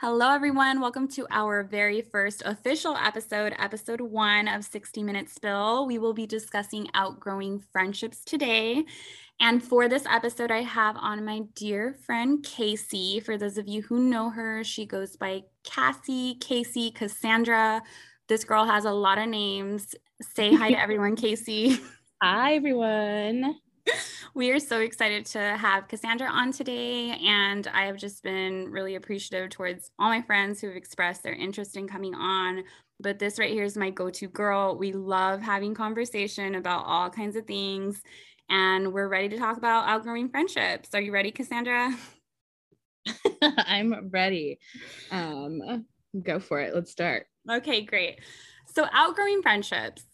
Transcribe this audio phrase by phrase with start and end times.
[0.00, 0.80] Hello, everyone.
[0.80, 5.88] Welcome to our very first official episode, episode one of 60 Minute Spill.
[5.88, 8.84] We will be discussing outgrowing friendships today.
[9.40, 13.24] And for this episode, I have on my dear friend KC.
[13.24, 17.82] For those of you who know her, she goes by Cassie, KC, Cassandra.
[18.28, 19.96] This girl has a lot of names.
[20.22, 21.76] Say hi to everyone, KC.
[22.22, 23.56] Hi, everyone
[24.34, 27.10] we are so excited to have Cassandra on today.
[27.24, 31.34] And I have just been really appreciative towards all my friends who have expressed their
[31.34, 32.64] interest in coming on.
[33.00, 34.76] But this right here is my go to girl.
[34.76, 38.02] We love having conversation about all kinds of things.
[38.50, 40.94] And we're ready to talk about outgrowing friendships.
[40.94, 41.94] Are you ready, Cassandra?
[43.42, 44.58] I'm ready.
[45.10, 45.86] Um,
[46.22, 46.74] go for it.
[46.74, 47.26] Let's start.
[47.48, 48.20] Okay, great.
[48.66, 50.04] So, outgrowing friendships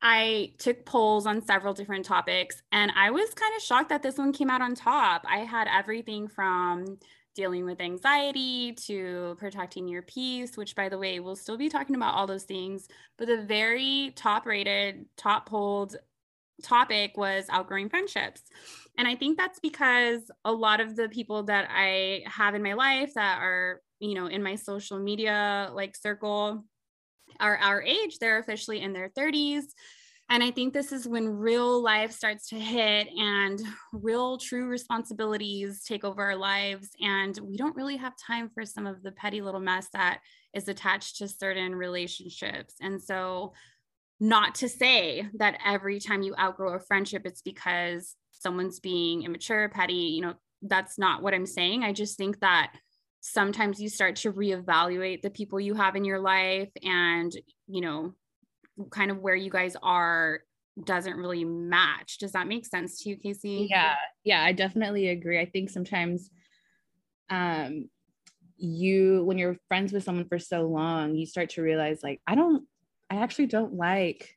[0.00, 4.18] I took polls on several different topics and I was kind of shocked that this
[4.18, 5.24] one came out on top.
[5.28, 6.98] I had everything from
[7.34, 11.94] dealing with anxiety to protecting your peace, which, by the way, we'll still be talking
[11.94, 12.88] about all those things.
[13.16, 15.96] But the very top rated, top polled
[16.62, 18.42] topic was outgrowing friendships.
[18.96, 22.72] And I think that's because a lot of the people that I have in my
[22.72, 26.64] life that are, you know, in my social media like circle,
[27.40, 29.64] are our age, they're officially in their 30s.
[30.30, 33.58] And I think this is when real life starts to hit and
[33.92, 36.90] real true responsibilities take over our lives.
[37.00, 40.20] And we don't really have time for some of the petty little mess that
[40.52, 42.74] is attached to certain relationships.
[42.80, 43.54] And so,
[44.20, 49.68] not to say that every time you outgrow a friendship, it's because someone's being immature,
[49.68, 51.84] petty, you know, that's not what I'm saying.
[51.84, 52.72] I just think that
[53.20, 57.32] sometimes you start to reevaluate the people you have in your life and
[57.66, 58.12] you know
[58.90, 60.40] kind of where you guys are
[60.84, 62.18] doesn't really match.
[62.18, 63.66] Does that make sense to you KC?
[63.68, 65.40] Yeah yeah i definitely agree.
[65.40, 66.30] I think sometimes
[67.30, 67.88] um
[68.56, 72.34] you when you're friends with someone for so long you start to realize like i
[72.34, 72.66] don't
[73.08, 74.34] i actually don't like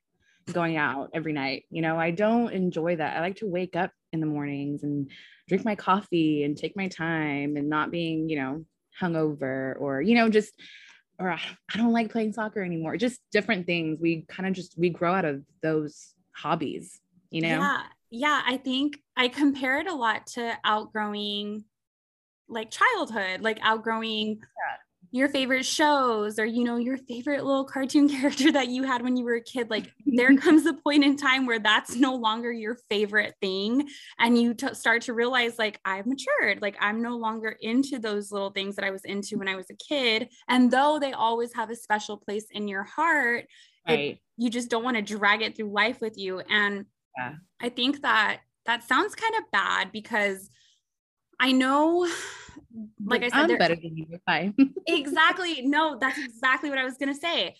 [0.51, 1.97] going out every night you know?
[1.97, 3.17] I don't enjoy that.
[3.17, 5.09] I like to wake up in the mornings and
[5.47, 8.65] drink my coffee and take my time and not being you know
[8.99, 10.53] hungover or you know just
[11.19, 11.41] or ah,
[11.73, 12.97] I don't like playing soccer anymore.
[12.97, 13.99] Just different things.
[14.01, 17.47] We kind of just we grow out of those hobbies, you know.
[17.47, 17.83] Yeah.
[18.13, 21.63] Yeah, I think I compare it a lot to outgrowing
[22.49, 24.77] like childhood, like outgrowing yeah
[25.13, 29.15] your favorite shows or you know your favorite little cartoon character that you had when
[29.17, 32.51] you were a kid like there comes a point in time where that's no longer
[32.51, 33.87] your favorite thing
[34.19, 38.31] and you t- start to realize like i've matured like i'm no longer into those
[38.31, 41.53] little things that i was into when i was a kid and though they always
[41.53, 43.45] have a special place in your heart
[43.87, 43.99] right.
[43.99, 46.85] it, you just don't want to drag it through life with you and
[47.17, 47.33] yeah.
[47.59, 50.49] i think that that sounds kind of bad because
[51.39, 52.07] i know
[53.03, 54.07] like I said, I'm better than you.
[54.27, 54.53] Hi.
[54.87, 55.61] exactly.
[55.63, 57.55] No, that's exactly what I was gonna say.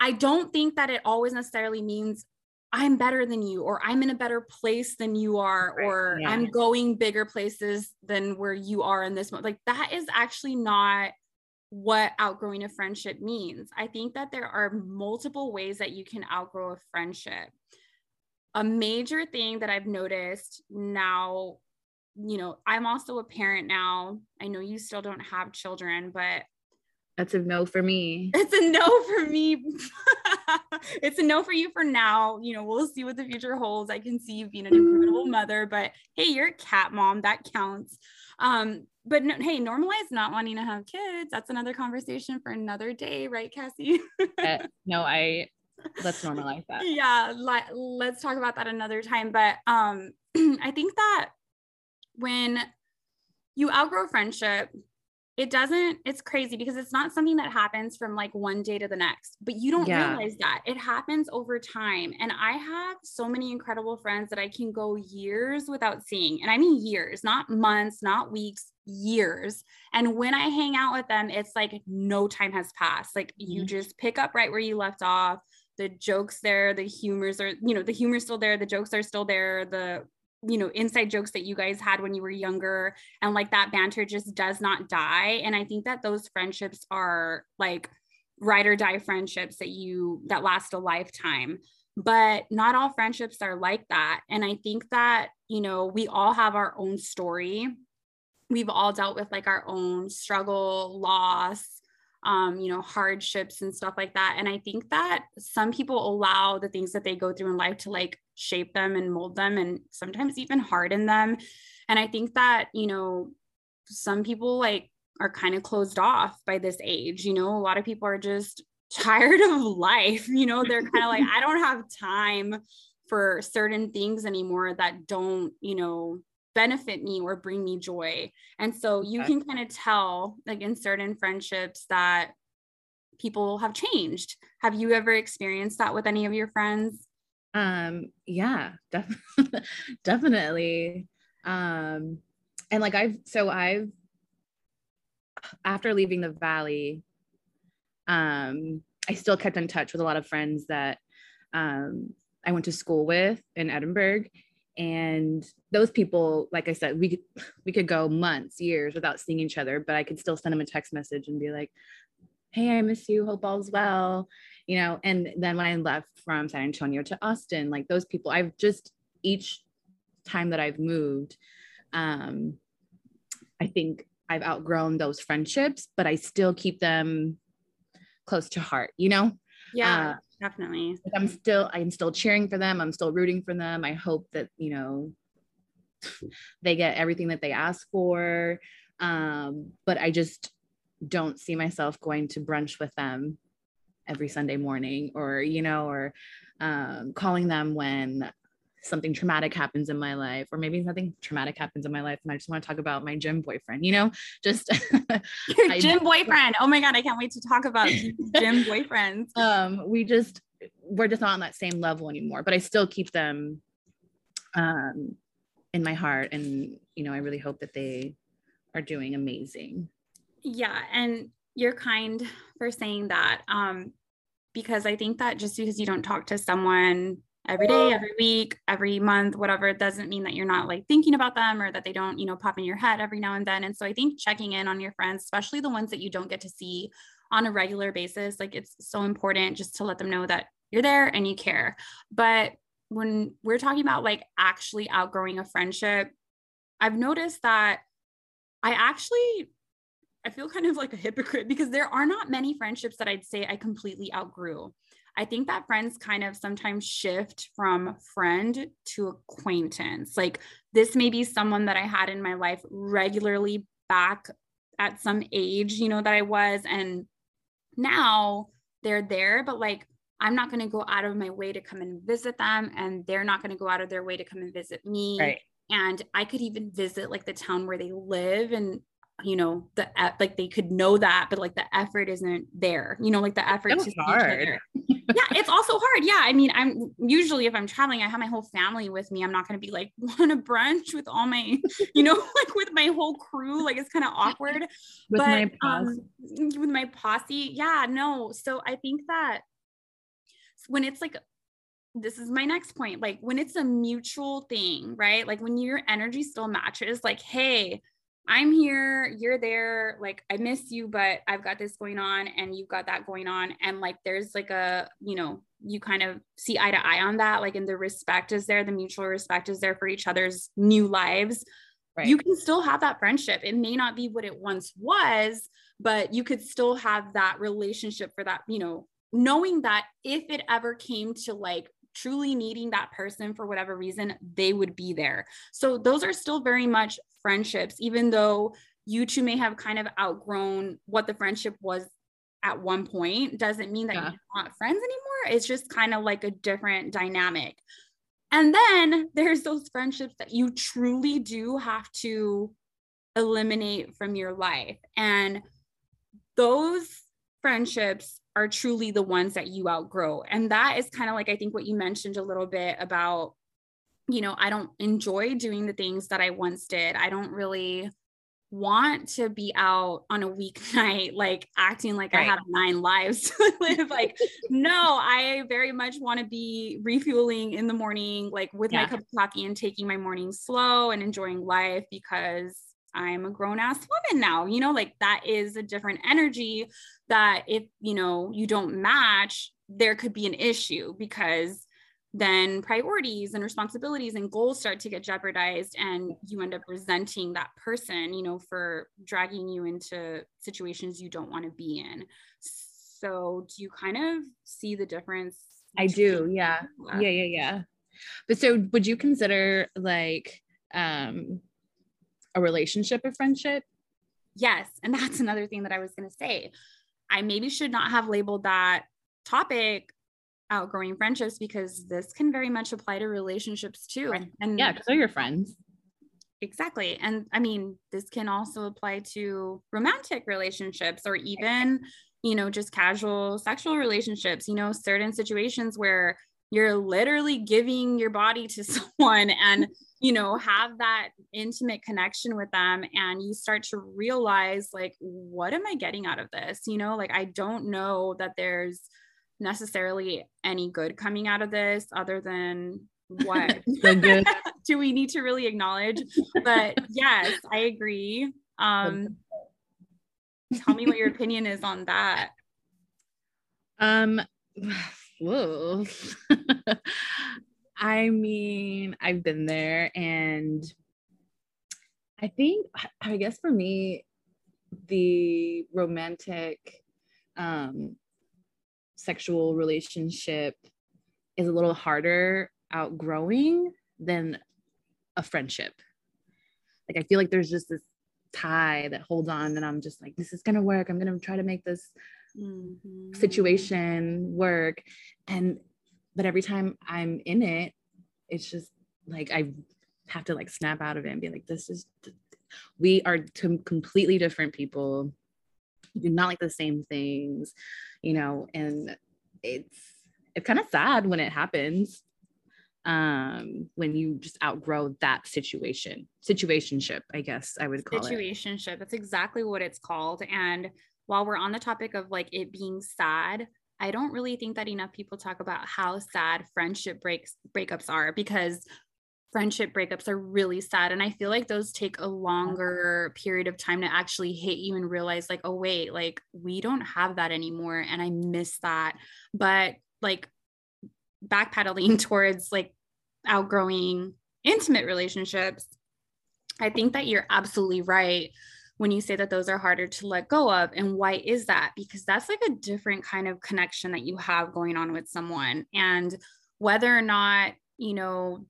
[0.00, 2.26] I don't think that it always necessarily means
[2.72, 5.84] I'm better than you, or I'm in a better place than you are, right.
[5.86, 6.30] or yeah.
[6.30, 9.44] I'm going bigger places than where you are in this moment.
[9.44, 11.12] Like that is actually not
[11.70, 13.70] what outgrowing a friendship means.
[13.76, 17.50] I think that there are multiple ways that you can outgrow a friendship.
[18.54, 21.58] A major thing that I've noticed now
[22.16, 24.18] you know, I'm also a parent now.
[24.40, 26.44] I know you still don't have children, but
[27.16, 28.30] that's a no for me.
[28.34, 29.64] It's a no for me.
[31.02, 32.40] it's a no for you for now.
[32.42, 33.90] You know, we'll see what the future holds.
[33.90, 37.20] I can see you being an incredible mother, but hey, you're a cat mom.
[37.20, 37.98] That counts.
[38.40, 41.30] Um, but no, hey, normalize not wanting to have kids.
[41.30, 44.00] That's another conversation for another day, right, Cassie?
[44.38, 45.50] uh, no, I
[46.02, 46.82] let's normalize that.
[46.84, 49.30] Yeah, let, let's talk about that another time.
[49.30, 51.30] But um, I think that
[52.16, 52.58] when
[53.56, 54.70] you outgrow friendship,
[55.36, 58.86] it doesn't, it's crazy because it's not something that happens from like one day to
[58.86, 60.10] the next, but you don't yeah.
[60.10, 62.12] realize that it happens over time.
[62.20, 66.40] And I have so many incredible friends that I can go years without seeing.
[66.40, 69.64] And I mean years, not months, not weeks, years.
[69.92, 73.16] And when I hang out with them, it's like no time has passed.
[73.16, 73.50] Like mm-hmm.
[73.50, 75.40] you just pick up right where you left off.
[75.78, 79.02] The jokes there, the humors are, you know, the humor's still there, the jokes are
[79.02, 80.04] still there, the
[80.46, 83.70] you know inside jokes that you guys had when you were younger and like that
[83.72, 87.90] banter just does not die and i think that those friendships are like
[88.40, 91.58] ride or die friendships that you that last a lifetime
[91.96, 96.32] but not all friendships are like that and i think that you know we all
[96.32, 97.68] have our own story.
[98.50, 101.73] We've all dealt with like our own struggle loss
[102.24, 104.36] um, you know, hardships and stuff like that.
[104.38, 107.78] And I think that some people allow the things that they go through in life
[107.78, 111.36] to like shape them and mold them and sometimes even harden them.
[111.88, 113.30] And I think that, you know,
[113.84, 114.90] some people like
[115.20, 117.24] are kind of closed off by this age.
[117.24, 118.62] You know, a lot of people are just
[118.92, 120.28] tired of life.
[120.28, 122.62] You know, they're kind of like, I don't have time
[123.08, 126.18] for certain things anymore that don't, you know,
[126.54, 128.30] benefit me or bring me joy.
[128.58, 132.32] And so you can kind of tell, like in certain friendships, that
[133.18, 134.36] people have changed.
[134.60, 137.06] Have you ever experienced that with any of your friends?
[137.52, 139.22] Um, yeah, def-
[140.04, 141.08] definitely.
[141.44, 142.18] Um,
[142.70, 143.90] and like I've so I've
[145.64, 147.02] after leaving the valley,
[148.06, 150.98] um, I still kept in touch with a lot of friends that
[151.52, 152.14] um,
[152.44, 154.30] I went to school with in Edinburg.
[154.76, 159.40] And those people, like I said, we could we could go months, years without seeing
[159.40, 161.70] each other, but I could still send them a text message and be like,
[162.50, 163.24] "Hey, I miss you.
[163.24, 164.28] Hope all's well."
[164.66, 165.00] You know.
[165.04, 168.92] And then when I left from San Antonio to Austin, like those people, I've just
[169.22, 169.62] each
[170.26, 171.36] time that I've moved,
[171.92, 172.54] um,
[173.60, 177.38] I think I've outgrown those friendships, but I still keep them
[178.26, 179.32] close to heart, you know?
[179.72, 180.98] Yeah, uh, definitely.
[181.14, 182.80] I'm still, I'm still cheering for them.
[182.80, 183.84] I'm still rooting for them.
[183.84, 185.12] I hope that, you know,
[186.62, 188.60] they get everything that they ask for.
[189.00, 190.52] Um, but I just
[191.06, 193.38] don't see myself going to brunch with them
[194.06, 196.12] every Sunday morning or, you know, or
[196.60, 198.30] um, calling them when
[198.84, 202.32] something traumatic happens in my life, or maybe nothing traumatic happens in my life, and
[202.32, 204.10] I just want to talk about my gym boyfriend, you know,
[204.42, 206.56] just your I, gym boyfriend.
[206.60, 207.88] Oh my God, I can't wait to talk about
[208.36, 209.36] gym boyfriends.
[209.36, 210.40] Um, we just
[210.82, 213.62] we're just not on that same level anymore, but I still keep them
[214.54, 215.16] um
[215.72, 216.28] in my heart.
[216.32, 218.14] And you know, I really hope that they
[218.74, 219.88] are doing amazing.
[220.42, 222.22] Yeah, and you're kind
[222.58, 223.42] for saying that.
[223.48, 223.92] Um,
[224.52, 227.18] because I think that just because you don't talk to someone
[227.48, 231.14] every day, every week, every month, whatever, it doesn't mean that you're not like thinking
[231.14, 233.46] about them or that they don't, you know, pop in your head every now and
[233.46, 233.64] then.
[233.64, 236.28] And so I think checking in on your friends, especially the ones that you don't
[236.28, 236.90] get to see
[237.30, 240.82] on a regular basis, like it's so important just to let them know that you're
[240.82, 241.76] there and you care.
[242.10, 242.52] But
[242.88, 246.10] when we're talking about like actually outgrowing a friendship,
[246.80, 247.80] I've noticed that
[248.62, 249.50] I actually
[250.26, 253.24] I feel kind of like a hypocrite because there are not many friendships that I'd
[253.24, 254.72] say I completely outgrew.
[255.16, 260.16] I think that friends kind of sometimes shift from friend to acquaintance.
[260.16, 260.40] Like
[260.72, 264.28] this may be someone that I had in my life regularly back
[264.78, 266.62] at some age, you know, that I was.
[266.68, 267.06] And
[267.76, 268.48] now
[268.82, 269.86] they're there, but like
[270.20, 273.04] I'm not going to go out of my way to come and visit them, and
[273.06, 275.18] they're not going to go out of their way to come and visit me.
[275.20, 275.40] Right.
[275.70, 278.80] And I could even visit like the town where they live and
[279.22, 279.88] you know the
[280.18, 283.48] like they could know that but like the effort isn't there you know like the
[283.48, 284.58] effort to hard.
[284.74, 286.02] Yeah it's also hard.
[286.02, 289.22] Yeah i mean i'm usually if i'm traveling i have my whole family with me.
[289.22, 291.56] I'm not going to be like want to brunch with all my
[291.94, 293.64] you know like with my whole crew.
[293.64, 294.62] Like it's kind of awkward.
[295.10, 298.32] With but my um with my posse yeah no.
[298.32, 299.42] So i think that
[300.68, 301.16] when it's like
[301.94, 303.00] this is my next point.
[303.00, 305.26] Like when it's a mutual thing right?
[305.26, 307.80] Like when your energy still matches like hey
[308.26, 309.98] I'm here, you're there.
[310.00, 313.26] Like, I miss you, but I've got this going on and you've got that going
[313.28, 313.54] on.
[313.62, 317.18] And like, there's like a, you know, you kind of see eye to eye on
[317.18, 317.42] that.
[317.42, 320.86] Like, and the respect is there, the mutual respect is there for each other's new
[320.86, 321.44] lives.
[321.96, 322.06] Right.
[322.06, 323.42] You can still have that friendship.
[323.44, 328.12] It may not be what it once was, but you could still have that relationship
[328.14, 332.92] for that, you know, knowing that if it ever came to like truly needing that
[332.92, 335.26] person for whatever reason, they would be there.
[335.52, 338.54] So those are still very much friendships, even though
[338.86, 341.84] you two may have kind of outgrown what the friendship was
[342.42, 344.10] at one point, doesn't mean that yeah.
[344.10, 345.36] you're not friends anymore.
[345.36, 347.56] It's just kind of like a different dynamic.
[348.30, 352.52] And then there's those friendships that you truly do have to
[353.16, 354.76] eliminate from your life.
[354.96, 355.42] And
[356.36, 356.88] those
[357.40, 360.22] friendships are truly the ones that you outgrow.
[360.22, 363.34] And that is kind of like, I think what you mentioned a little bit about
[364.08, 366.96] you know, I don't enjoy doing the things that I once did.
[366.96, 367.90] I don't really
[368.50, 372.22] want to be out on a weeknight, like acting like right.
[372.22, 373.90] I have nine lives to live.
[373.90, 374.16] Like,
[374.50, 378.82] no, I very much want to be refueling in the morning, like with yeah.
[378.82, 382.56] my cup of coffee and taking my morning slow and enjoying life because
[382.94, 384.46] I'm a grown ass woman now.
[384.46, 386.68] You know, like that is a different energy
[387.08, 391.66] that if, you know, you don't match, there could be an issue because
[392.16, 397.32] then priorities and responsibilities and goals start to get jeopardized and you end up resenting
[397.32, 402.04] that person you know for dragging you into situations you don't want to be in.
[402.40, 405.36] So do you kind of see the difference
[405.76, 406.62] i do yeah.
[407.00, 407.62] yeah yeah yeah.
[408.28, 410.40] But so would you consider like
[410.72, 411.40] um
[412.34, 413.64] a relationship a friendship
[414.36, 416.52] yes, and that's another thing that I was going to say.
[417.10, 418.84] I maybe should not have labeled that
[419.24, 419.92] topic
[420.50, 424.12] outgrowing friendships because this can very much apply to relationships too.
[424.40, 425.54] And yeah, because they're your friends.
[426.40, 426.98] Exactly.
[427.00, 431.80] And I mean, this can also apply to romantic relationships or even,
[432.22, 436.18] you know, just casual sexual relationships, you know, certain situations where
[436.54, 439.66] you're literally giving your body to someone and
[440.00, 445.52] you know have that intimate connection with them and you start to realize like what
[445.52, 446.60] am i getting out of this?
[446.66, 448.80] You know like i don't know that there's
[449.40, 453.60] necessarily any good coming out of this other than what
[454.66, 456.00] do we need to really acknowledge?
[456.44, 458.32] But yes i agree.
[458.58, 459.16] Um
[460.64, 462.30] tell me what your opinion is on that.
[463.80, 464.20] Um
[465.20, 465.84] whoa
[467.78, 470.64] i mean i've been there and
[472.20, 472.66] i think
[473.00, 474.04] i guess for me
[474.88, 476.58] the romantic
[477.36, 477.96] um
[478.96, 480.56] sexual relationship
[481.36, 484.38] is a little harder outgrowing than
[485.16, 485.74] a friendship.
[486.88, 487.82] Like I feel like there's just this
[488.32, 490.88] tie that holds on and I'm just like this is going to work.
[490.88, 491.90] I'm going to try to make this
[492.38, 493.14] mm-hmm.
[493.14, 494.82] situation work
[495.26, 495.58] and
[496.16, 497.72] but every time I'm in it
[498.28, 498.70] it's just
[499.06, 499.50] like I
[500.08, 501.86] have to like snap out of it and be like this is
[502.78, 505.12] we are two completely different people
[505.98, 507.52] do not like the same things
[508.02, 508.96] you know and
[509.42, 509.78] it's
[510.34, 512.02] it's kind of sad when it happens
[512.84, 518.34] um when you just outgrow that situation situationship i guess i would call situationship it.
[518.34, 520.70] Situationship that's exactly what it's called and
[521.06, 523.46] while we're on the topic of like it being sad
[523.80, 528.12] i don't really think that enough people talk about how sad friendship breaks breakups are
[528.12, 528.64] because
[529.34, 530.92] friendship breakups are really sad.
[530.92, 534.76] And i feel like those take a longer period of time to actually hit you
[534.76, 538.96] and realize like oh wait like we don't have that anymore and i miss that.
[539.34, 540.28] But like
[541.26, 542.72] backpedaling towards like
[543.26, 545.66] outgrowing intimate relationships
[546.60, 548.30] i think that you're absolutely right
[548.76, 551.72] when you say that those are harder to let go of and why is that
[551.76, 555.64] because that's like a different kind of connection that you have going on with someone
[555.72, 556.16] and
[556.58, 558.44] whether or not you know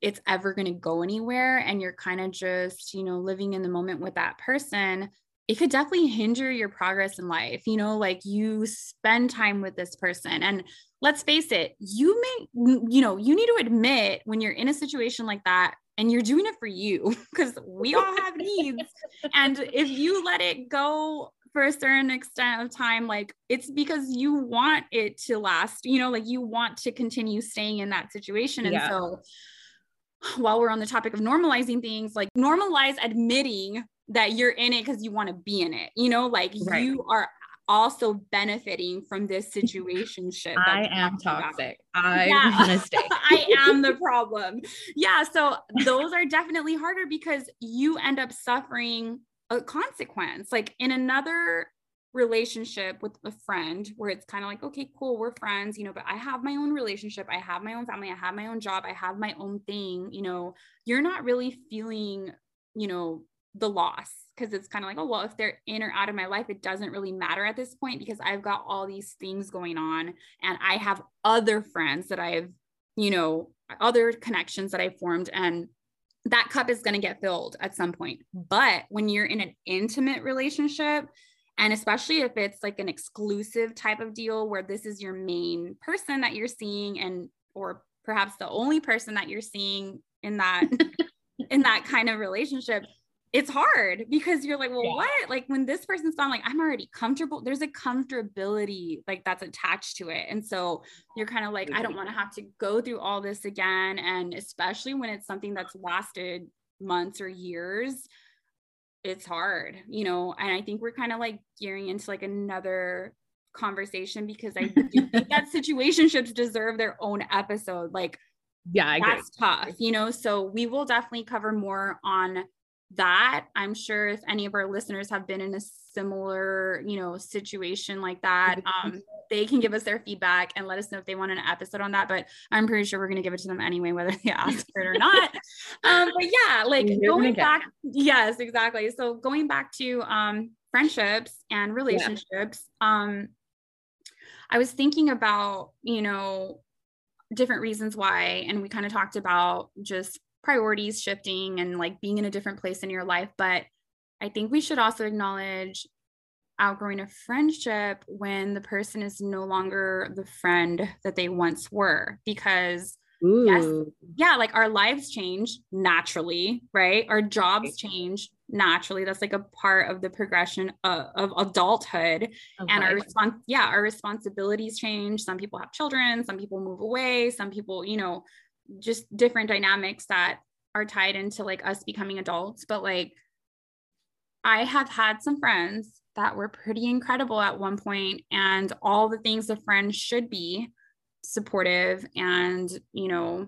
[0.00, 3.62] it's ever going to go anywhere and you're kind of just, you know, living in
[3.62, 5.10] the moment with that person,
[5.46, 7.66] it could definitely hinder your progress in life.
[7.66, 10.42] You know, like you spend time with this person.
[10.42, 10.64] And
[11.02, 12.46] let's face it, you may,
[12.88, 16.22] you know, you need to admit when you're in a situation like that and you're
[16.22, 18.82] doing it for you because we all have needs.
[19.34, 24.04] And if you let it go for a certain extent of time like it's because
[24.08, 28.12] you want it to last you know like you want to continue staying in that
[28.12, 28.88] situation and yeah.
[28.88, 29.20] so
[30.36, 34.84] while we're on the topic of normalizing things, like normalize admitting that you're in it
[34.84, 35.90] because you want to be in it.
[35.96, 36.82] You know, like right.
[36.82, 37.28] you are
[37.70, 40.58] also benefiting from this situation shit.
[40.58, 41.78] I am toxic.
[41.94, 42.04] About.
[42.04, 42.80] I yeah.
[43.30, 44.60] I am the problem.
[44.96, 45.22] Yeah.
[45.22, 50.50] So those are definitely harder because you end up suffering a consequence.
[50.50, 51.68] Like in another
[52.12, 55.92] relationship with a friend where it's kind of like okay cool we're friends you know
[55.92, 58.58] but i have my own relationship i have my own family i have my own
[58.58, 60.52] job i have my own thing you know
[60.84, 62.28] you're not really feeling
[62.74, 63.22] you know
[63.54, 66.14] the loss because it's kind of like oh well if they're in or out of
[66.14, 69.50] my life it doesn't really matter at this point because i've got all these things
[69.50, 72.48] going on and i have other friends that i've
[72.96, 75.68] you know other connections that i formed and
[76.26, 78.20] that cup is going to get filled at some point.
[78.34, 81.06] But when you're in an intimate relationship
[81.58, 85.76] and especially if it's like an exclusive type of deal where this is your main
[85.80, 90.64] person that you're seeing and or perhaps the only person that you're seeing in that
[91.50, 92.84] in that kind of relationship
[93.32, 94.94] it's hard because you're like well yeah.
[94.94, 99.42] what like when this person's gone like i'm already comfortable there's a comfortability like that's
[99.42, 100.82] attached to it and so
[101.16, 103.98] you're kind of like i don't want to have to go through all this again
[103.98, 106.42] and especially when it's something that's lasted
[106.80, 108.08] months or years
[109.02, 113.14] it's hard, you know, and I think we're kind of like gearing into like another
[113.54, 117.92] conversation because I do think that situationships deserve their own episode.
[117.92, 118.18] Like,
[118.70, 119.46] yeah, I that's agree.
[119.46, 120.10] tough, you know.
[120.10, 122.44] So we will definitely cover more on
[122.96, 123.46] that.
[123.54, 125.60] I'm sure if any of our listeners have been in a
[125.92, 130.78] similar, you know, situation like that, um, they can give us their feedback and let
[130.78, 132.08] us know if they want an episode on that.
[132.08, 134.66] But I'm pretty sure we're going to give it to them anyway, whether they ask
[134.72, 135.30] for it or not.
[135.84, 137.62] um, but yeah, like You're going back.
[137.82, 138.90] Yes, exactly.
[138.90, 143.02] So going back to um, friendships and relationships, yeah.
[143.02, 143.28] um,
[144.50, 146.60] I was thinking about, you know,
[147.32, 152.18] different reasons why, and we kind of talked about just priorities shifting and like being
[152.18, 153.28] in a different place in your life.
[153.36, 153.64] But
[154.20, 155.86] I think we should also acknowledge
[156.60, 162.18] outgrowing a friendship when the person is no longer the friend that they once were
[162.24, 163.44] because Ooh.
[163.46, 163.64] yes
[164.16, 169.90] yeah like our lives change naturally right our jobs change naturally that's like a part
[169.90, 172.34] of the progression of, of adulthood okay.
[172.68, 177.30] and our response yeah our responsibilities change some people have children some people move away
[177.30, 178.22] some people you know
[178.78, 180.40] just different dynamics that
[180.74, 183.12] are tied into like us becoming adults but like
[184.44, 189.18] i have had some friends that were pretty incredible at one point and all the
[189.18, 190.68] things a friend should be
[191.22, 193.46] supportive and you know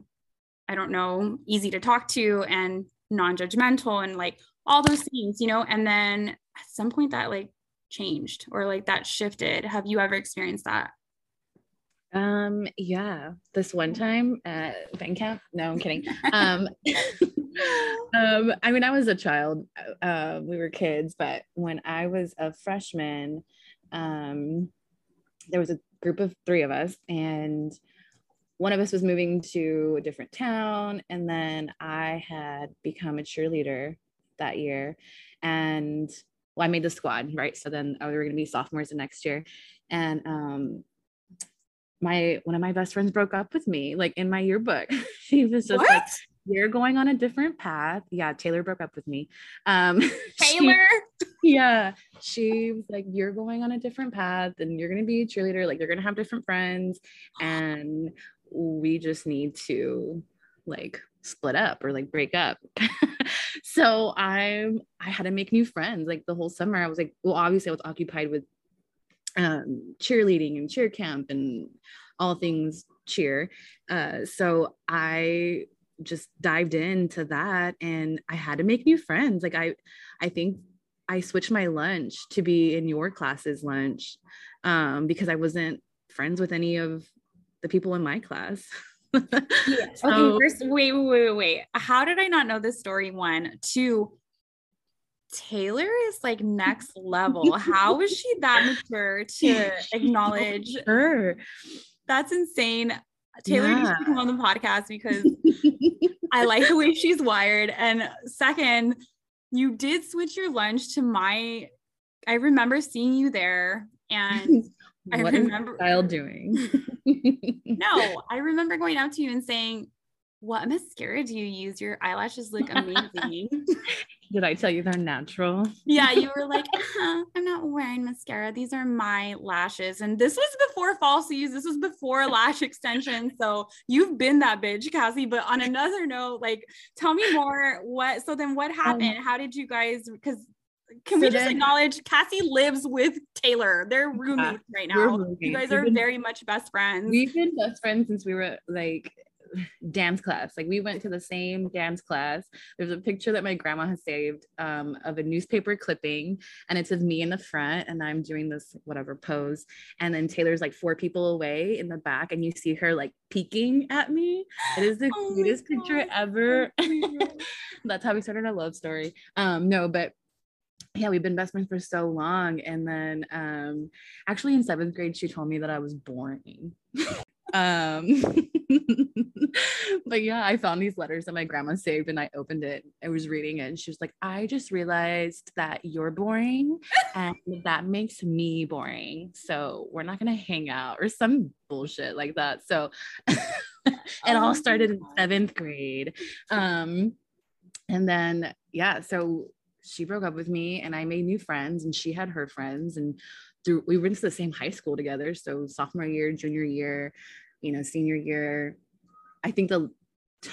[0.68, 5.46] i don't know easy to talk to and non-judgmental and like all those things you
[5.46, 5.62] know?
[5.62, 7.50] And then at some point that like
[7.90, 9.64] changed or like that shifted.
[9.64, 10.90] Have you ever experienced that
[12.14, 16.68] um yeah this one time at band camp no i'm kidding um
[18.14, 19.66] um, I mean, I was a child.
[20.00, 23.44] Uh, we were kids, but when I was a freshman,
[23.90, 24.70] um,
[25.48, 27.72] there was a group of three of us, and
[28.58, 33.22] one of us was moving to a different town, and then I had become a
[33.22, 33.96] cheerleader
[34.38, 34.96] that year,
[35.42, 36.10] and
[36.54, 37.56] well, I made the squad, right?
[37.56, 39.44] So then we were going to be sophomores the next year,
[39.90, 40.84] and um,
[42.02, 44.90] my one of my best friends broke up with me, like in my yearbook.
[45.20, 45.88] she was just what?
[45.88, 46.04] like
[46.44, 48.02] you're going on a different path.
[48.10, 49.28] Yeah, Taylor broke up with me.
[49.66, 50.00] Um
[50.40, 50.86] Taylor?
[51.20, 51.92] She, yeah.
[52.20, 55.66] She was like, You're going on a different path and you're gonna be a cheerleader,
[55.66, 57.00] like you're gonna have different friends,
[57.40, 58.10] and
[58.50, 60.22] we just need to
[60.66, 62.58] like split up or like break up.
[63.62, 66.08] so I'm I had to make new friends.
[66.08, 68.44] Like the whole summer, I was like, well, obviously I was occupied with
[69.36, 71.68] um cheerleading and cheer camp and
[72.18, 73.50] all things cheer.
[73.90, 75.66] Uh, so I
[76.02, 79.42] just dived into that and I had to make new friends.
[79.42, 79.74] Like I
[80.20, 80.58] I think
[81.08, 84.16] I switched my lunch to be in your class's lunch
[84.64, 87.04] um, because I wasn't friends with any of
[87.62, 88.64] the people in my class.
[89.14, 89.88] yeah.
[89.94, 91.62] so, okay, first, wait, wait, wait, wait.
[91.74, 93.10] How did I not know this story?
[93.10, 94.12] One, two.
[95.32, 97.52] Taylor is like next level.
[97.58, 101.38] How is she that mature to acknowledge her?
[102.06, 102.92] That's insane.
[103.44, 103.78] Taylor yeah.
[103.78, 105.24] needs to come on the podcast because
[106.32, 107.70] I like the way she's wired.
[107.70, 108.96] And second,
[109.50, 111.68] you did switch your lunch to my.
[112.26, 114.64] I remember seeing you there, and
[115.12, 116.56] I remember style doing.
[117.06, 119.88] no, I remember going out to you and saying,
[120.42, 121.80] "What mascara do you use?
[121.80, 123.48] Your eyelashes look amazing."
[124.32, 125.66] Did I tell you they're natural?
[125.84, 128.50] Yeah, you were like, uh-huh, I'm not wearing mascara.
[128.50, 130.00] These are my lashes.
[130.00, 131.52] And this was before falsies.
[131.52, 133.30] This was before lash extension.
[133.38, 135.26] So you've been that bitch, Cassie.
[135.26, 136.64] But on another note, like,
[136.96, 137.80] tell me more.
[137.82, 138.24] What?
[138.24, 139.18] So then, what um, happened?
[139.18, 140.08] Um, How did you guys?
[140.10, 140.38] Because
[141.04, 143.86] can so we just then, acknowledge Cassie lives with Taylor?
[143.88, 145.16] They're roommates yeah, right now.
[145.16, 145.36] Roommates.
[145.40, 147.10] You guys are been, very much best friends.
[147.10, 149.12] We've been best friends since we were like
[149.90, 150.52] dance class.
[150.56, 152.44] Like we went to the same dance class.
[152.78, 156.38] There's a picture that my grandma has saved um, of a newspaper clipping,
[156.68, 159.64] and it says me in the front, and I'm doing this whatever pose.
[160.00, 163.12] And then Taylor's like four people away in the back, and you see her like
[163.30, 164.44] peeking at me.
[164.78, 166.72] It is the oh cutest picture ever.
[167.84, 169.14] That's how we started our love story.
[169.36, 170.12] Um, no, but
[170.94, 172.60] yeah, we've been best friends for so long.
[172.60, 173.90] And then um
[174.28, 176.72] actually in seventh grade, she told me that I was boring.
[177.52, 178.22] um
[180.06, 183.08] but yeah i found these letters that my grandma saved and i opened it i
[183.08, 186.78] was reading it and she was like i just realized that you're boring
[187.14, 192.34] and that makes me boring so we're not gonna hang out or some bullshit like
[192.36, 192.90] that so
[193.26, 193.40] it
[194.26, 196.14] oh all started in seventh grade.
[196.50, 197.12] Um
[197.88, 199.48] and then yeah so
[199.84, 202.96] she broke up with me and i made new friends and she had her friends
[202.96, 203.20] and
[203.64, 205.34] through we went to the same high school together.
[205.34, 207.12] So sophomore year junior year
[207.60, 208.76] you know senior year.
[209.44, 209.90] I think the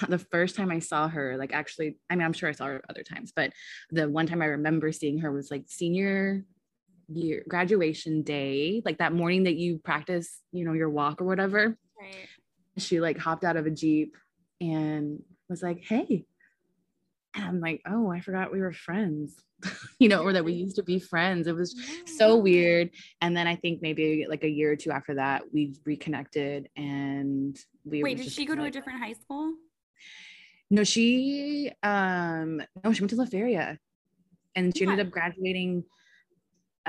[0.08, 2.80] the first time i saw her like actually i mean i'm sure i saw her
[2.88, 3.52] other times but
[3.90, 6.44] the one time i remember seeing her was like senior
[7.12, 11.76] year graduation day like that morning that you practice you know your walk or whatever.
[12.00, 12.28] Right.
[12.78, 14.16] she like hopped out of a jeep
[14.60, 16.24] and was like hey
[17.34, 19.42] and i'm like oh i forgot we were friends
[19.98, 21.46] you know, or that we used to be friends.
[21.46, 21.74] It was
[22.06, 22.90] so weird.
[23.20, 27.58] And then I think maybe like a year or two after that, we reconnected and
[27.84, 29.54] we wait, did she go like, to a different high school?
[30.70, 33.78] No, she um no, she went to La Feria
[34.54, 35.84] and she ended up graduating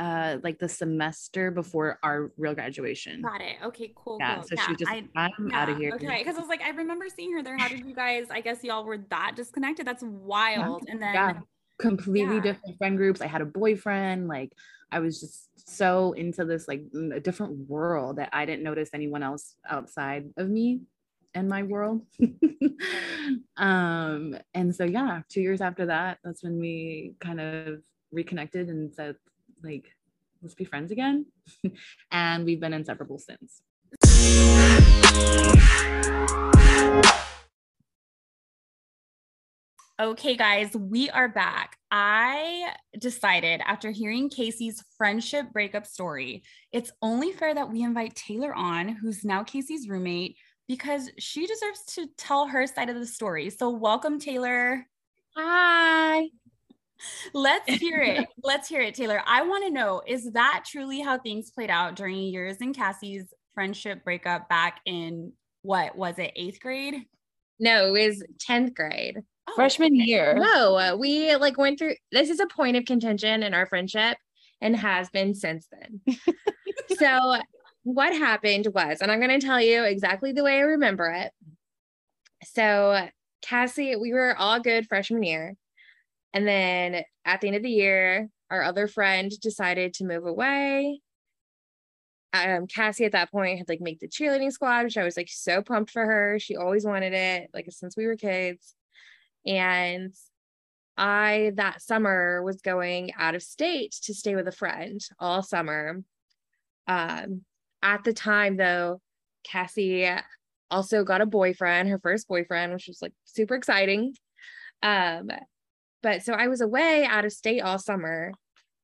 [0.01, 3.21] uh like the semester before our real graduation.
[3.21, 3.57] Got it.
[3.63, 4.17] Okay, cool.
[4.19, 4.35] Yeah.
[4.35, 4.43] Cool.
[4.43, 5.91] So yeah, she just I, I'm yeah, out of here.
[5.93, 6.23] Okay.
[6.23, 7.55] Cause I was like, I remember seeing her there.
[7.55, 9.85] How did you guys, I guess y'all were that disconnected?
[9.85, 10.85] That's wild.
[10.87, 11.33] And then yeah,
[11.79, 13.21] completely different friend groups.
[13.21, 14.27] I had a boyfriend.
[14.27, 14.53] Like
[14.91, 16.83] I was just so into this like
[17.13, 20.81] a different world that I didn't notice anyone else outside of me
[21.35, 22.01] and my world.
[23.57, 28.91] um, and so yeah, two years after that, that's when we kind of reconnected and
[28.93, 29.15] said,
[29.63, 29.95] like,
[30.41, 31.25] let's be friends again.
[32.11, 33.61] and we've been inseparable since.
[40.01, 41.77] Okay, guys, we are back.
[41.91, 48.51] I decided after hearing KC's friendship breakup story, it's only fair that we invite Taylor
[48.51, 53.51] on, who's now KC's roommate, because she deserves to tell her side of the story.
[53.51, 54.87] So, welcome, Taylor.
[55.37, 56.29] Hi.
[57.33, 58.27] Let's hear it.
[58.43, 59.21] Let's hear it, Taylor.
[59.25, 63.33] I want to know is that truly how things played out during yours and Cassie's
[63.53, 65.33] friendship breakup back in
[65.63, 66.95] what was it, eighth grade?
[67.59, 69.19] No, it was 10th grade.
[69.47, 70.03] Oh, freshman okay.
[70.03, 70.35] year.
[70.35, 74.17] No, uh, we like went through this is a point of contention in our friendship
[74.61, 76.17] and has been since then.
[76.97, 77.37] so
[77.83, 81.31] what happened was, and I'm going to tell you exactly the way I remember it.
[82.43, 83.07] So
[83.41, 85.55] Cassie, we were all good freshman year.
[86.33, 91.01] And then at the end of the year, our other friend decided to move away.
[92.33, 95.29] Um, Cassie at that point had like made the cheerleading squad, which I was like
[95.29, 96.39] so pumped for her.
[96.39, 98.73] She always wanted it, like since we were kids.
[99.45, 100.13] And
[100.97, 106.01] I that summer was going out of state to stay with a friend all summer.
[106.87, 107.41] Um,
[107.81, 109.01] at the time, though,
[109.43, 110.09] Cassie
[110.69, 114.13] also got a boyfriend, her first boyfriend, which was like super exciting.
[114.83, 115.31] Um,
[116.01, 118.33] but so I was away out of state all summer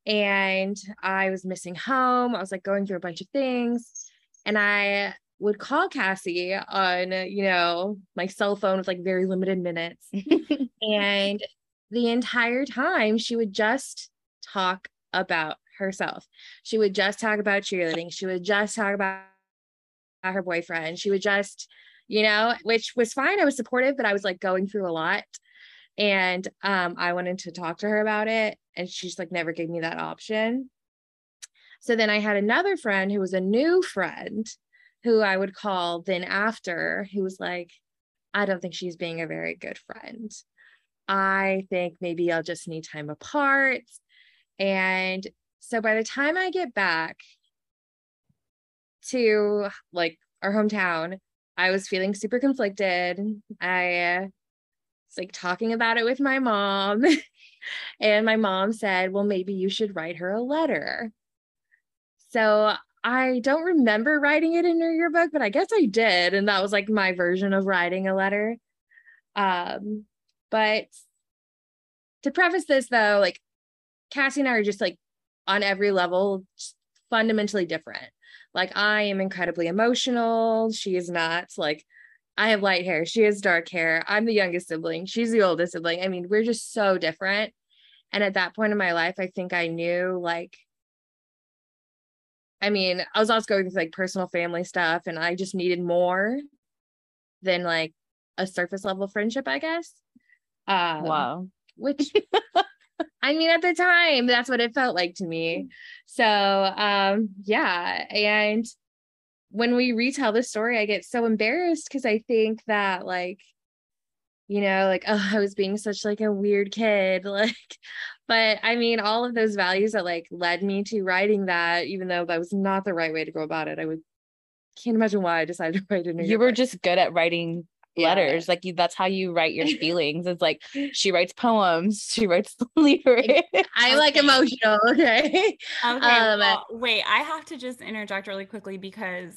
[0.06, 2.36] and I was missing home.
[2.36, 4.10] I was like going through a bunch of things.
[4.45, 9.60] And I would call Cassie on, you know, my cell phone with like very limited
[9.60, 10.08] minutes.
[10.82, 11.43] and
[11.91, 14.10] the entire time she would just
[14.41, 16.25] talk about herself.
[16.63, 18.12] She would just talk about cheerleading.
[18.12, 19.21] She would just talk about
[20.23, 20.99] her boyfriend.
[20.99, 21.69] She would just,
[22.08, 23.39] you know, which was fine.
[23.39, 25.23] I was supportive, but I was like going through a lot.
[25.97, 28.57] And um, I wanted to talk to her about it.
[28.75, 30.69] And she's like never gave me that option.
[31.79, 34.45] So then I had another friend who was a new friend
[35.03, 37.71] who I would call then after, who was like,
[38.33, 40.31] I don't think she's being a very good friend.
[41.07, 43.83] I think maybe I'll just need time apart.
[44.60, 45.25] And
[45.60, 47.17] so by the time I get back
[49.10, 51.19] to like our hometown,
[51.55, 53.19] I was feeling super conflicted.
[53.62, 54.29] I
[55.07, 57.03] was like talking about it with my mom.
[57.99, 61.11] and my mom said, Well, maybe you should write her a letter.
[62.29, 66.33] So I don't remember writing it in her yearbook, but I guess I did.
[66.33, 68.57] And that was like my version of writing a letter.
[69.35, 70.05] Um,
[70.51, 70.87] but
[72.23, 73.39] to preface this though, like
[74.11, 74.97] Cassie and I are just like
[75.45, 76.43] on every level
[77.09, 78.09] fundamentally different.
[78.53, 80.71] Like I am incredibly emotional.
[80.71, 81.85] She is not like
[82.38, 83.06] I have light hair.
[83.06, 84.04] She has dark hair.
[84.08, 85.06] I'm the youngest sibling.
[85.06, 86.02] She's the oldest sibling.
[86.02, 87.54] I mean, we're just so different.
[88.12, 90.56] And at that point in my life, I think I knew like
[92.62, 95.82] I mean, I was also going through like personal family stuff and I just needed
[95.82, 96.39] more
[97.43, 97.93] than like
[98.38, 99.93] a surface level friendship, I guess.
[100.67, 101.47] Um, wow.
[101.76, 102.12] Which
[103.21, 105.67] I mean, at the time, that's what it felt like to me.
[106.06, 108.06] So, um, yeah.
[108.10, 108.65] And
[109.49, 113.39] when we retell the story, I get so embarrassed because I think that, like,
[114.47, 117.25] you know, like, oh, I was being such like a weird kid.
[117.25, 117.55] Like,
[118.27, 122.07] but I mean, all of those values that like led me to writing that, even
[122.10, 124.01] though that was not the right way to go about it, I would
[124.83, 126.25] can't imagine why I decided to write it.
[126.25, 130.25] You were just good at writing letters like you that's how you write your feelings
[130.25, 133.97] it's like she writes poems she writes lyrics i'm okay.
[133.97, 139.36] like emotional okay okay um, well, wait i have to just interject really quickly because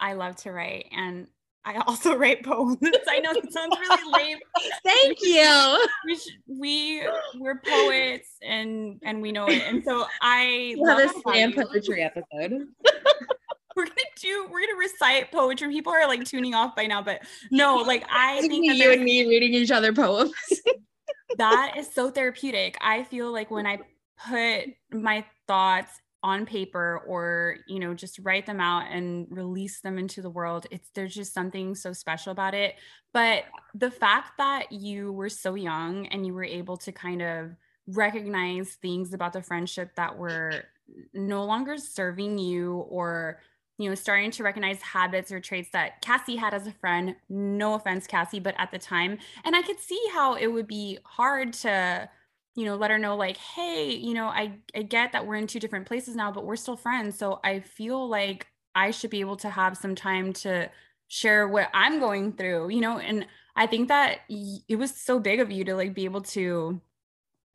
[0.00, 1.28] i love to write and
[1.64, 2.78] I also write poems.
[3.08, 4.38] I know it sounds really lame.
[4.84, 5.86] Thank you.
[6.06, 9.62] We, we we're poets and and we know it.
[9.66, 12.68] And so I we have a slam poetry episode
[13.78, 15.68] we're gonna do we're gonna recite poetry.
[15.68, 19.26] People are like tuning off by now, but no, like I think you and me
[19.26, 20.32] reading each other poems.
[21.38, 22.76] that is so therapeutic.
[22.80, 23.78] I feel like when I
[24.26, 25.92] put my thoughts
[26.24, 30.66] on paper or you know just write them out and release them into the world
[30.72, 32.74] it's there's just something so special about it
[33.12, 33.44] but
[33.76, 37.54] the fact that you were so young and you were able to kind of
[37.86, 40.64] recognize things about the friendship that were
[41.14, 43.38] no longer serving you or
[43.78, 47.14] you know, starting to recognize habits or traits that Cassie had as a friend.
[47.28, 49.18] No offense, Cassie, but at the time.
[49.44, 52.08] And I could see how it would be hard to,
[52.56, 55.46] you know, let her know like, hey, you know, I I get that we're in
[55.46, 57.16] two different places now, but we're still friends.
[57.16, 60.70] So I feel like I should be able to have some time to
[61.08, 65.40] share what I'm going through, you know, and I think that it was so big
[65.40, 66.80] of you to like be able to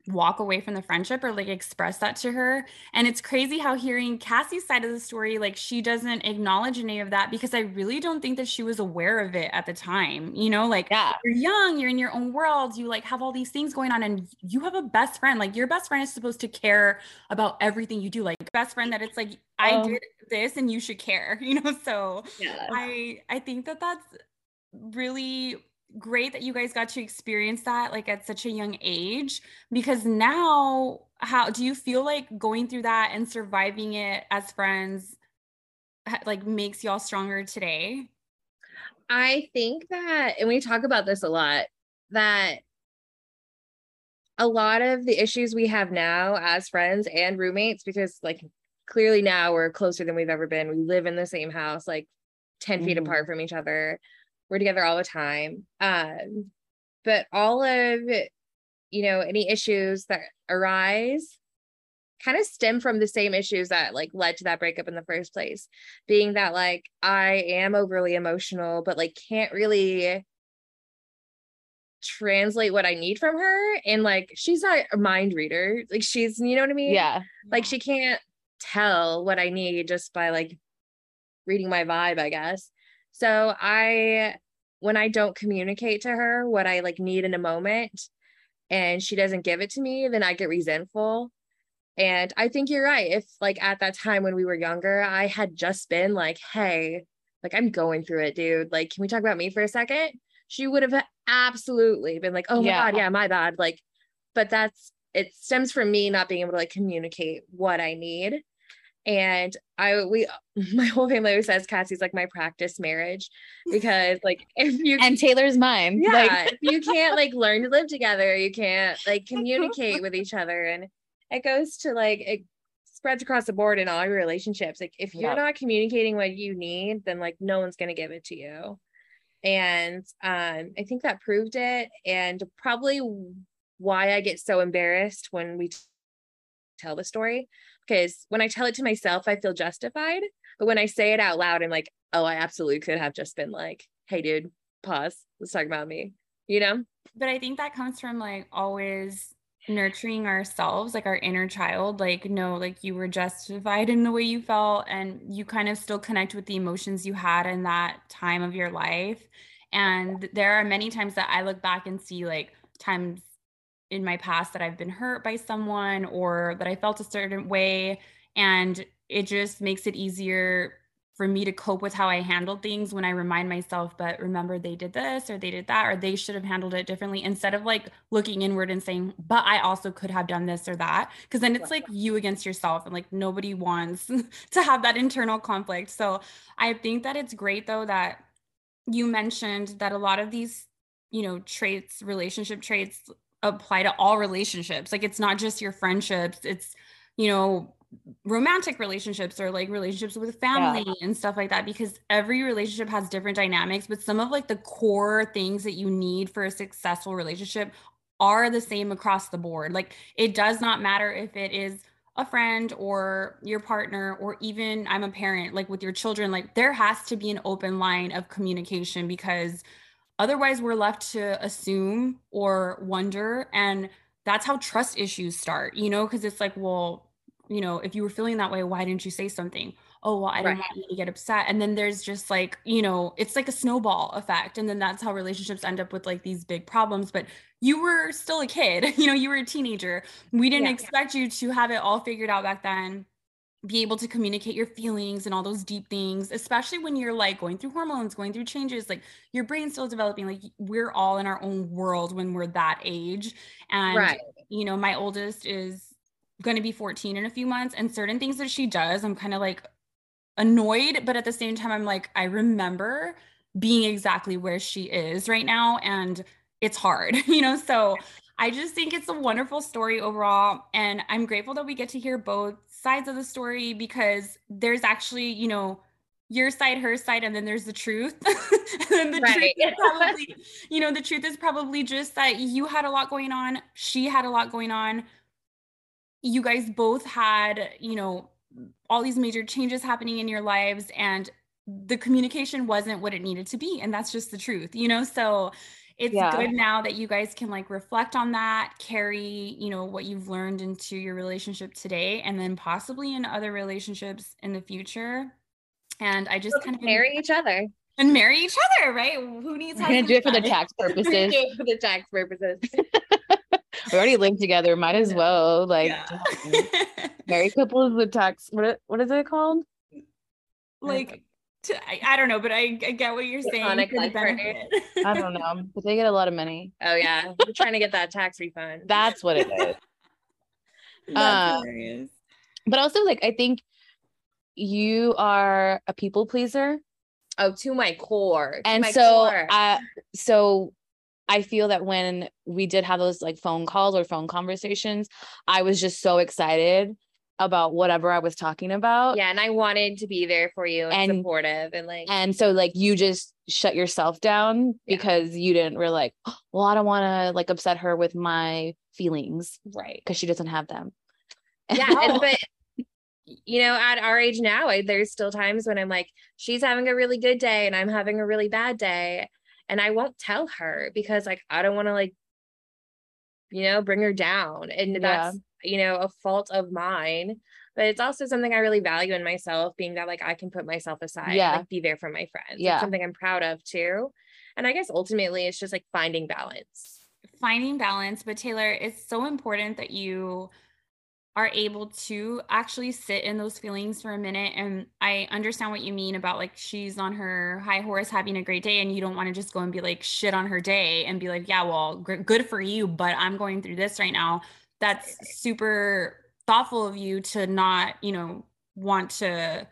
[0.08, 2.66] walk away from the friendship or like express that to her.
[2.92, 7.00] And it's crazy how hearing Cassie's side of the story, like she doesn't acknowledge any
[7.00, 9.72] of that because I really don't think that she was aware of it at the
[9.72, 10.34] time.
[10.34, 11.12] You know, like yeah.
[11.24, 14.02] you're young, you're in your own world, you like have all these things going on,
[14.02, 15.38] and you have a best friend.
[15.38, 18.22] Like your best friend is supposed to care about everything you do.
[18.22, 19.84] Like best friend that it's like, I oh.
[19.84, 21.76] did this and you should care, you know?
[21.82, 22.68] So yeah.
[22.72, 24.04] I I think that that's
[24.72, 25.56] really
[25.98, 30.04] great that you guys got to experience that like at such a young age because
[30.04, 35.16] now how do you feel like going through that and surviving it as friends
[36.26, 38.08] like makes y'all stronger today?
[39.08, 41.66] I think that and we talk about this a lot
[42.10, 42.60] that
[44.38, 48.44] a lot of the issues we have now as friends and roommates because like
[48.86, 50.68] clearly now we're closer than we've ever been.
[50.68, 52.08] We live in the same house like
[52.60, 52.86] 10 mm-hmm.
[52.86, 54.00] feet apart from each other
[54.54, 55.64] we're together all the time.
[55.80, 56.52] Um
[57.04, 58.00] but all of
[58.90, 61.40] you know any issues that arise
[62.24, 65.02] kind of stem from the same issues that like led to that breakup in the
[65.02, 65.66] first place.
[66.06, 70.24] Being that like i am overly emotional but like can't really
[72.00, 73.80] translate what i need from her.
[73.84, 75.82] And like she's not a mind reader.
[75.90, 76.94] Like she's you know what i mean?
[76.94, 77.22] Yeah.
[77.50, 78.20] Like she can't
[78.60, 80.56] tell what i need just by like
[81.44, 82.70] reading my vibe i guess.
[83.14, 84.34] So I
[84.84, 88.02] when I don't communicate to her what I like need in a moment
[88.68, 91.30] and she doesn't give it to me, then I get resentful.
[91.96, 93.10] And I think you're right.
[93.10, 97.04] If like at that time when we were younger, I had just been like, hey,
[97.42, 98.72] like I'm going through it, dude.
[98.72, 100.20] Like, can we talk about me for a second?
[100.48, 102.90] She would have absolutely been like, oh my yeah.
[102.90, 103.54] God, yeah, my bad.
[103.58, 103.80] Like,
[104.34, 108.42] but that's it stems from me not being able to like communicate what I need.
[109.06, 110.26] And I we
[110.72, 113.28] my whole family always says Cassie's like my practice marriage
[113.70, 116.02] because like if you and Taylor's mine.
[116.02, 120.34] Yeah, like you can't like learn to live together, you can't like communicate with each
[120.34, 120.64] other.
[120.64, 120.86] And
[121.30, 122.44] it goes to like it
[122.84, 124.80] spreads across the board in all your relationships.
[124.80, 125.36] Like if you're yep.
[125.36, 128.78] not communicating what you need, then like no one's gonna give it to you.
[129.42, 131.90] And um, I think that proved it.
[132.06, 133.00] And probably
[133.78, 135.76] why I get so embarrassed when we t-
[136.78, 137.48] tell the story
[137.86, 140.22] because when I tell it to myself, I feel justified.
[140.58, 143.36] But when I say it out loud, I'm like, oh, I absolutely could have just
[143.36, 144.50] been like, hey, dude,
[144.82, 145.16] pause.
[145.40, 146.12] Let's talk about me,
[146.46, 146.84] you know?
[147.16, 149.34] But I think that comes from like always
[149.68, 152.00] nurturing ourselves, like our inner child.
[152.00, 155.78] Like, no, like you were justified in the way you felt, and you kind of
[155.78, 159.22] still connect with the emotions you had in that time of your life.
[159.72, 163.22] And there are many times that I look back and see like times
[163.94, 167.48] in my past that I've been hurt by someone or that I felt a certain
[167.48, 168.00] way.
[168.36, 170.74] And it just makes it easier
[171.14, 174.58] for me to cope with how I handled things when I remind myself, but remember
[174.58, 177.54] they did this or they did that or they should have handled it differently instead
[177.54, 181.12] of like looking inward and saying, but I also could have done this or that.
[181.30, 184.06] Cause then it's like you against yourself and like nobody wants
[184.50, 185.90] to have that internal conflict.
[185.90, 186.20] So
[186.58, 188.18] I think that it's great though that
[188.90, 190.66] you mentioned that a lot of these,
[191.12, 193.08] you know, traits, relationship traits
[193.44, 194.90] apply to all relationships.
[194.90, 196.74] Like it's not just your friendships, it's,
[197.16, 197.74] you know,
[198.24, 200.94] romantic relationships or like relationships with family yeah.
[201.02, 204.56] and stuff like that because every relationship has different dynamics but some of like the
[204.56, 207.72] core things that you need for a successful relationship
[208.18, 211.84] are the same across the board like it does not matter if it is
[212.16, 216.54] a friend or your partner or even I'm a parent like with your children like
[216.54, 219.62] there has to be an open line of communication because
[220.18, 223.48] Otherwise, we're left to assume or wonder.
[223.52, 223.88] And
[224.24, 227.06] that's how trust issues start, you know, because it's like, well,
[227.48, 229.74] you know, if you were feeling that way, why didn't you say something?
[230.02, 231.46] Oh, well, I didn't want you to get upset.
[231.48, 234.58] And then there's just like, you know, it's like a snowball effect.
[234.58, 237.10] And then that's how relationships end up with like these big problems.
[237.10, 237.26] But
[237.60, 240.04] you were still a kid, you know, you were a teenager.
[240.32, 240.72] We didn't yeah.
[240.72, 243.06] expect you to have it all figured out back then
[243.66, 247.40] be able to communicate your feelings and all those deep things, especially when you're like
[247.40, 250.26] going through hormones, going through changes, like your brain's still developing.
[250.26, 253.34] Like we're all in our own world when we're that age.
[253.70, 254.20] And, right.
[254.48, 255.94] you know, my oldest is
[256.42, 257.74] going to be 14 in a few months.
[257.76, 259.62] And certain things that she does, I'm kind of like
[260.36, 261.00] annoyed.
[261.04, 263.16] But at the same time, I'm like, I remember
[263.58, 265.78] being exactly where she is right now.
[265.78, 266.22] And
[266.60, 267.56] it's hard, you know?
[267.56, 267.96] So
[268.38, 270.64] I just think it's a wonderful story overall.
[270.74, 274.82] And I'm grateful that we get to hear both sides of the story because there's
[274.82, 275.80] actually, you know,
[276.28, 278.14] your side, her side, and then there's the truth.
[278.92, 279.34] and the right.
[279.34, 280.36] truth is probably,
[280.68, 283.58] you know, the truth is probably just that you had a lot going on.
[283.74, 285.04] She had a lot going on.
[286.22, 288.30] You guys both had, you know,
[288.88, 291.30] all these major changes happening in your lives and
[291.66, 293.80] the communication wasn't what it needed to be.
[293.80, 295.04] And that's just the truth, you know?
[295.04, 295.52] So
[295.96, 296.36] it's yeah.
[296.36, 300.28] good now that you guys can like reflect on that, carry, you know, what you've
[300.28, 305.30] learned into your relationship today and then possibly in other relationships in the future.
[306.00, 307.66] And I just kind of marry each other.
[307.96, 309.14] And marry each other, right?
[309.14, 311.06] Who needs to do it for the tax purposes?
[311.06, 312.58] do it for the tax purposes.
[313.92, 314.74] we already live together.
[314.74, 315.64] Might as well.
[315.68, 317.08] Like yeah.
[317.28, 318.48] married couples with tax.
[318.50, 319.64] What what is it called?
[320.80, 321.22] Like
[321.64, 323.62] to, I, I, don't know, but I, I get what you're saying.
[323.62, 323.74] I
[325.14, 326.72] don't know, but they get a lot of money.
[326.82, 328.82] Oh yeah, we're trying to get that tax refund.
[328.86, 329.76] That's what it is.
[331.14, 332.06] That's uh,
[332.66, 333.62] but also, like, I think
[334.54, 336.78] you are a people pleaser.
[337.36, 338.60] Oh, to my core.
[338.64, 339.46] To and my so, core.
[339.50, 339.78] Uh,
[340.14, 340.72] so
[341.28, 345.08] I feel that when we did have those like phone calls or phone conversations,
[345.46, 346.96] I was just so excited
[347.38, 349.16] about whatever I was talking about.
[349.16, 352.34] Yeah, and I wanted to be there for you and, and supportive and like and
[352.34, 354.96] so like you just shut yourself down yeah.
[354.96, 358.14] because you didn't really like, oh, well, I don't want to like upset her with
[358.14, 359.58] my feelings.
[359.74, 360.00] Right.
[360.04, 360.92] Because she doesn't have them.
[361.74, 362.20] Yeah, and, oh.
[362.20, 362.36] but
[363.46, 366.88] you know, at our age now, I, there's still times when I'm like, she's having
[366.88, 369.30] a really good day and I'm having a really bad day.
[369.70, 372.14] And I won't tell her because like I don't want to like,
[373.50, 374.70] you know, bring her down.
[374.70, 377.40] And that's you know, a fault of mine.
[377.76, 380.64] But it's also something I really value in myself, being that like I can put
[380.64, 381.56] myself aside, yeah.
[381.56, 382.60] like be there for my friends.
[382.60, 382.74] Yeah.
[382.74, 384.12] It's something I'm proud of too.
[384.56, 387.00] And I guess ultimately it's just like finding balance.
[387.40, 388.22] Finding balance.
[388.22, 390.50] But Taylor, it's so important that you
[391.36, 394.52] are able to actually sit in those feelings for a minute.
[394.54, 398.42] And I understand what you mean about like she's on her high horse having a
[398.42, 400.60] great day, and you don't want to just go and be like shit on her
[400.60, 403.98] day and be like, yeah, well, g- good for you, but I'm going through this
[403.98, 404.42] right now
[404.84, 408.44] that's super thoughtful of you to not, you know,
[408.76, 409.66] want to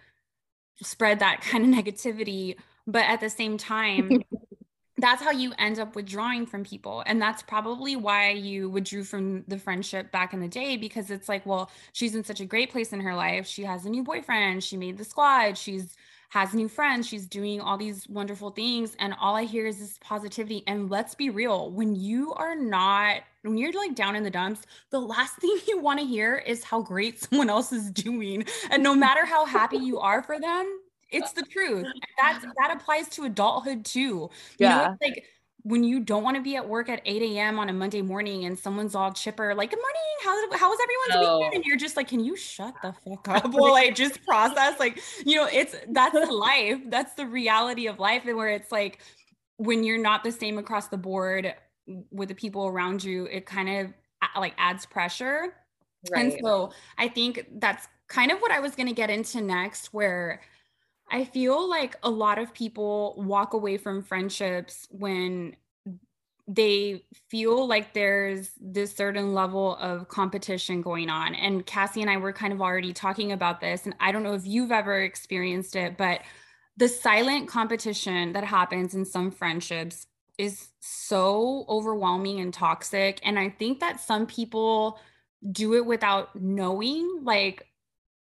[0.83, 2.57] spread that kind of negativity.
[2.87, 4.23] But at the same time,
[4.97, 7.03] that's how you end up withdrawing from people.
[7.05, 11.29] And that's probably why you withdrew from the friendship back in the day because it's
[11.29, 13.47] like, well, she's in such a great place in her life.
[13.47, 15.95] She has a new boyfriend, she made the squad, she's
[16.31, 18.97] has new friends, she's doing all these wonderful things.
[18.99, 20.65] And all I hear is this positivity.
[20.67, 24.63] And let's be real, when you are not, when you're like down in the dumps,
[24.91, 28.45] the last thing you want to hear is how great someone else is doing.
[28.71, 31.87] And no matter how happy you are for them, it's the truth.
[32.19, 34.01] That's that applies to adulthood too.
[34.01, 34.77] You yeah.
[34.77, 35.27] know, like
[35.63, 37.59] when you don't want to be at work at 8 a.m.
[37.59, 41.29] on a Monday morning and someone's all chipper, like, good morning, how's, how was everyone's
[41.29, 41.39] oh.
[41.39, 41.55] weekend?
[41.55, 44.81] And you're just like, can you shut the fuck up while I just process?
[44.81, 46.79] Like, you know, it's that's the life.
[46.87, 48.25] That's the reality of life.
[48.27, 49.01] And where it's like,
[49.59, 51.55] when you're not the same across the board
[52.11, 53.93] with the people around you, it kind of
[54.37, 55.55] like adds pressure.
[56.11, 56.25] Right.
[56.25, 59.95] And so I think that's kind of what I was going to get into next,
[59.95, 60.41] where
[61.11, 65.57] I feel like a lot of people walk away from friendships when
[66.49, 71.35] they feel like there's this certain level of competition going on.
[71.35, 73.85] And KC and I were kind of already talking about this.
[73.85, 76.21] And I don't know if you've ever experienced it, but
[76.77, 80.07] the silent competition that happens in some friendships
[80.39, 83.21] is so overwhelming and toxic.
[83.23, 84.99] And I think that some people
[85.51, 87.21] do it without knowing.
[87.23, 87.67] Like,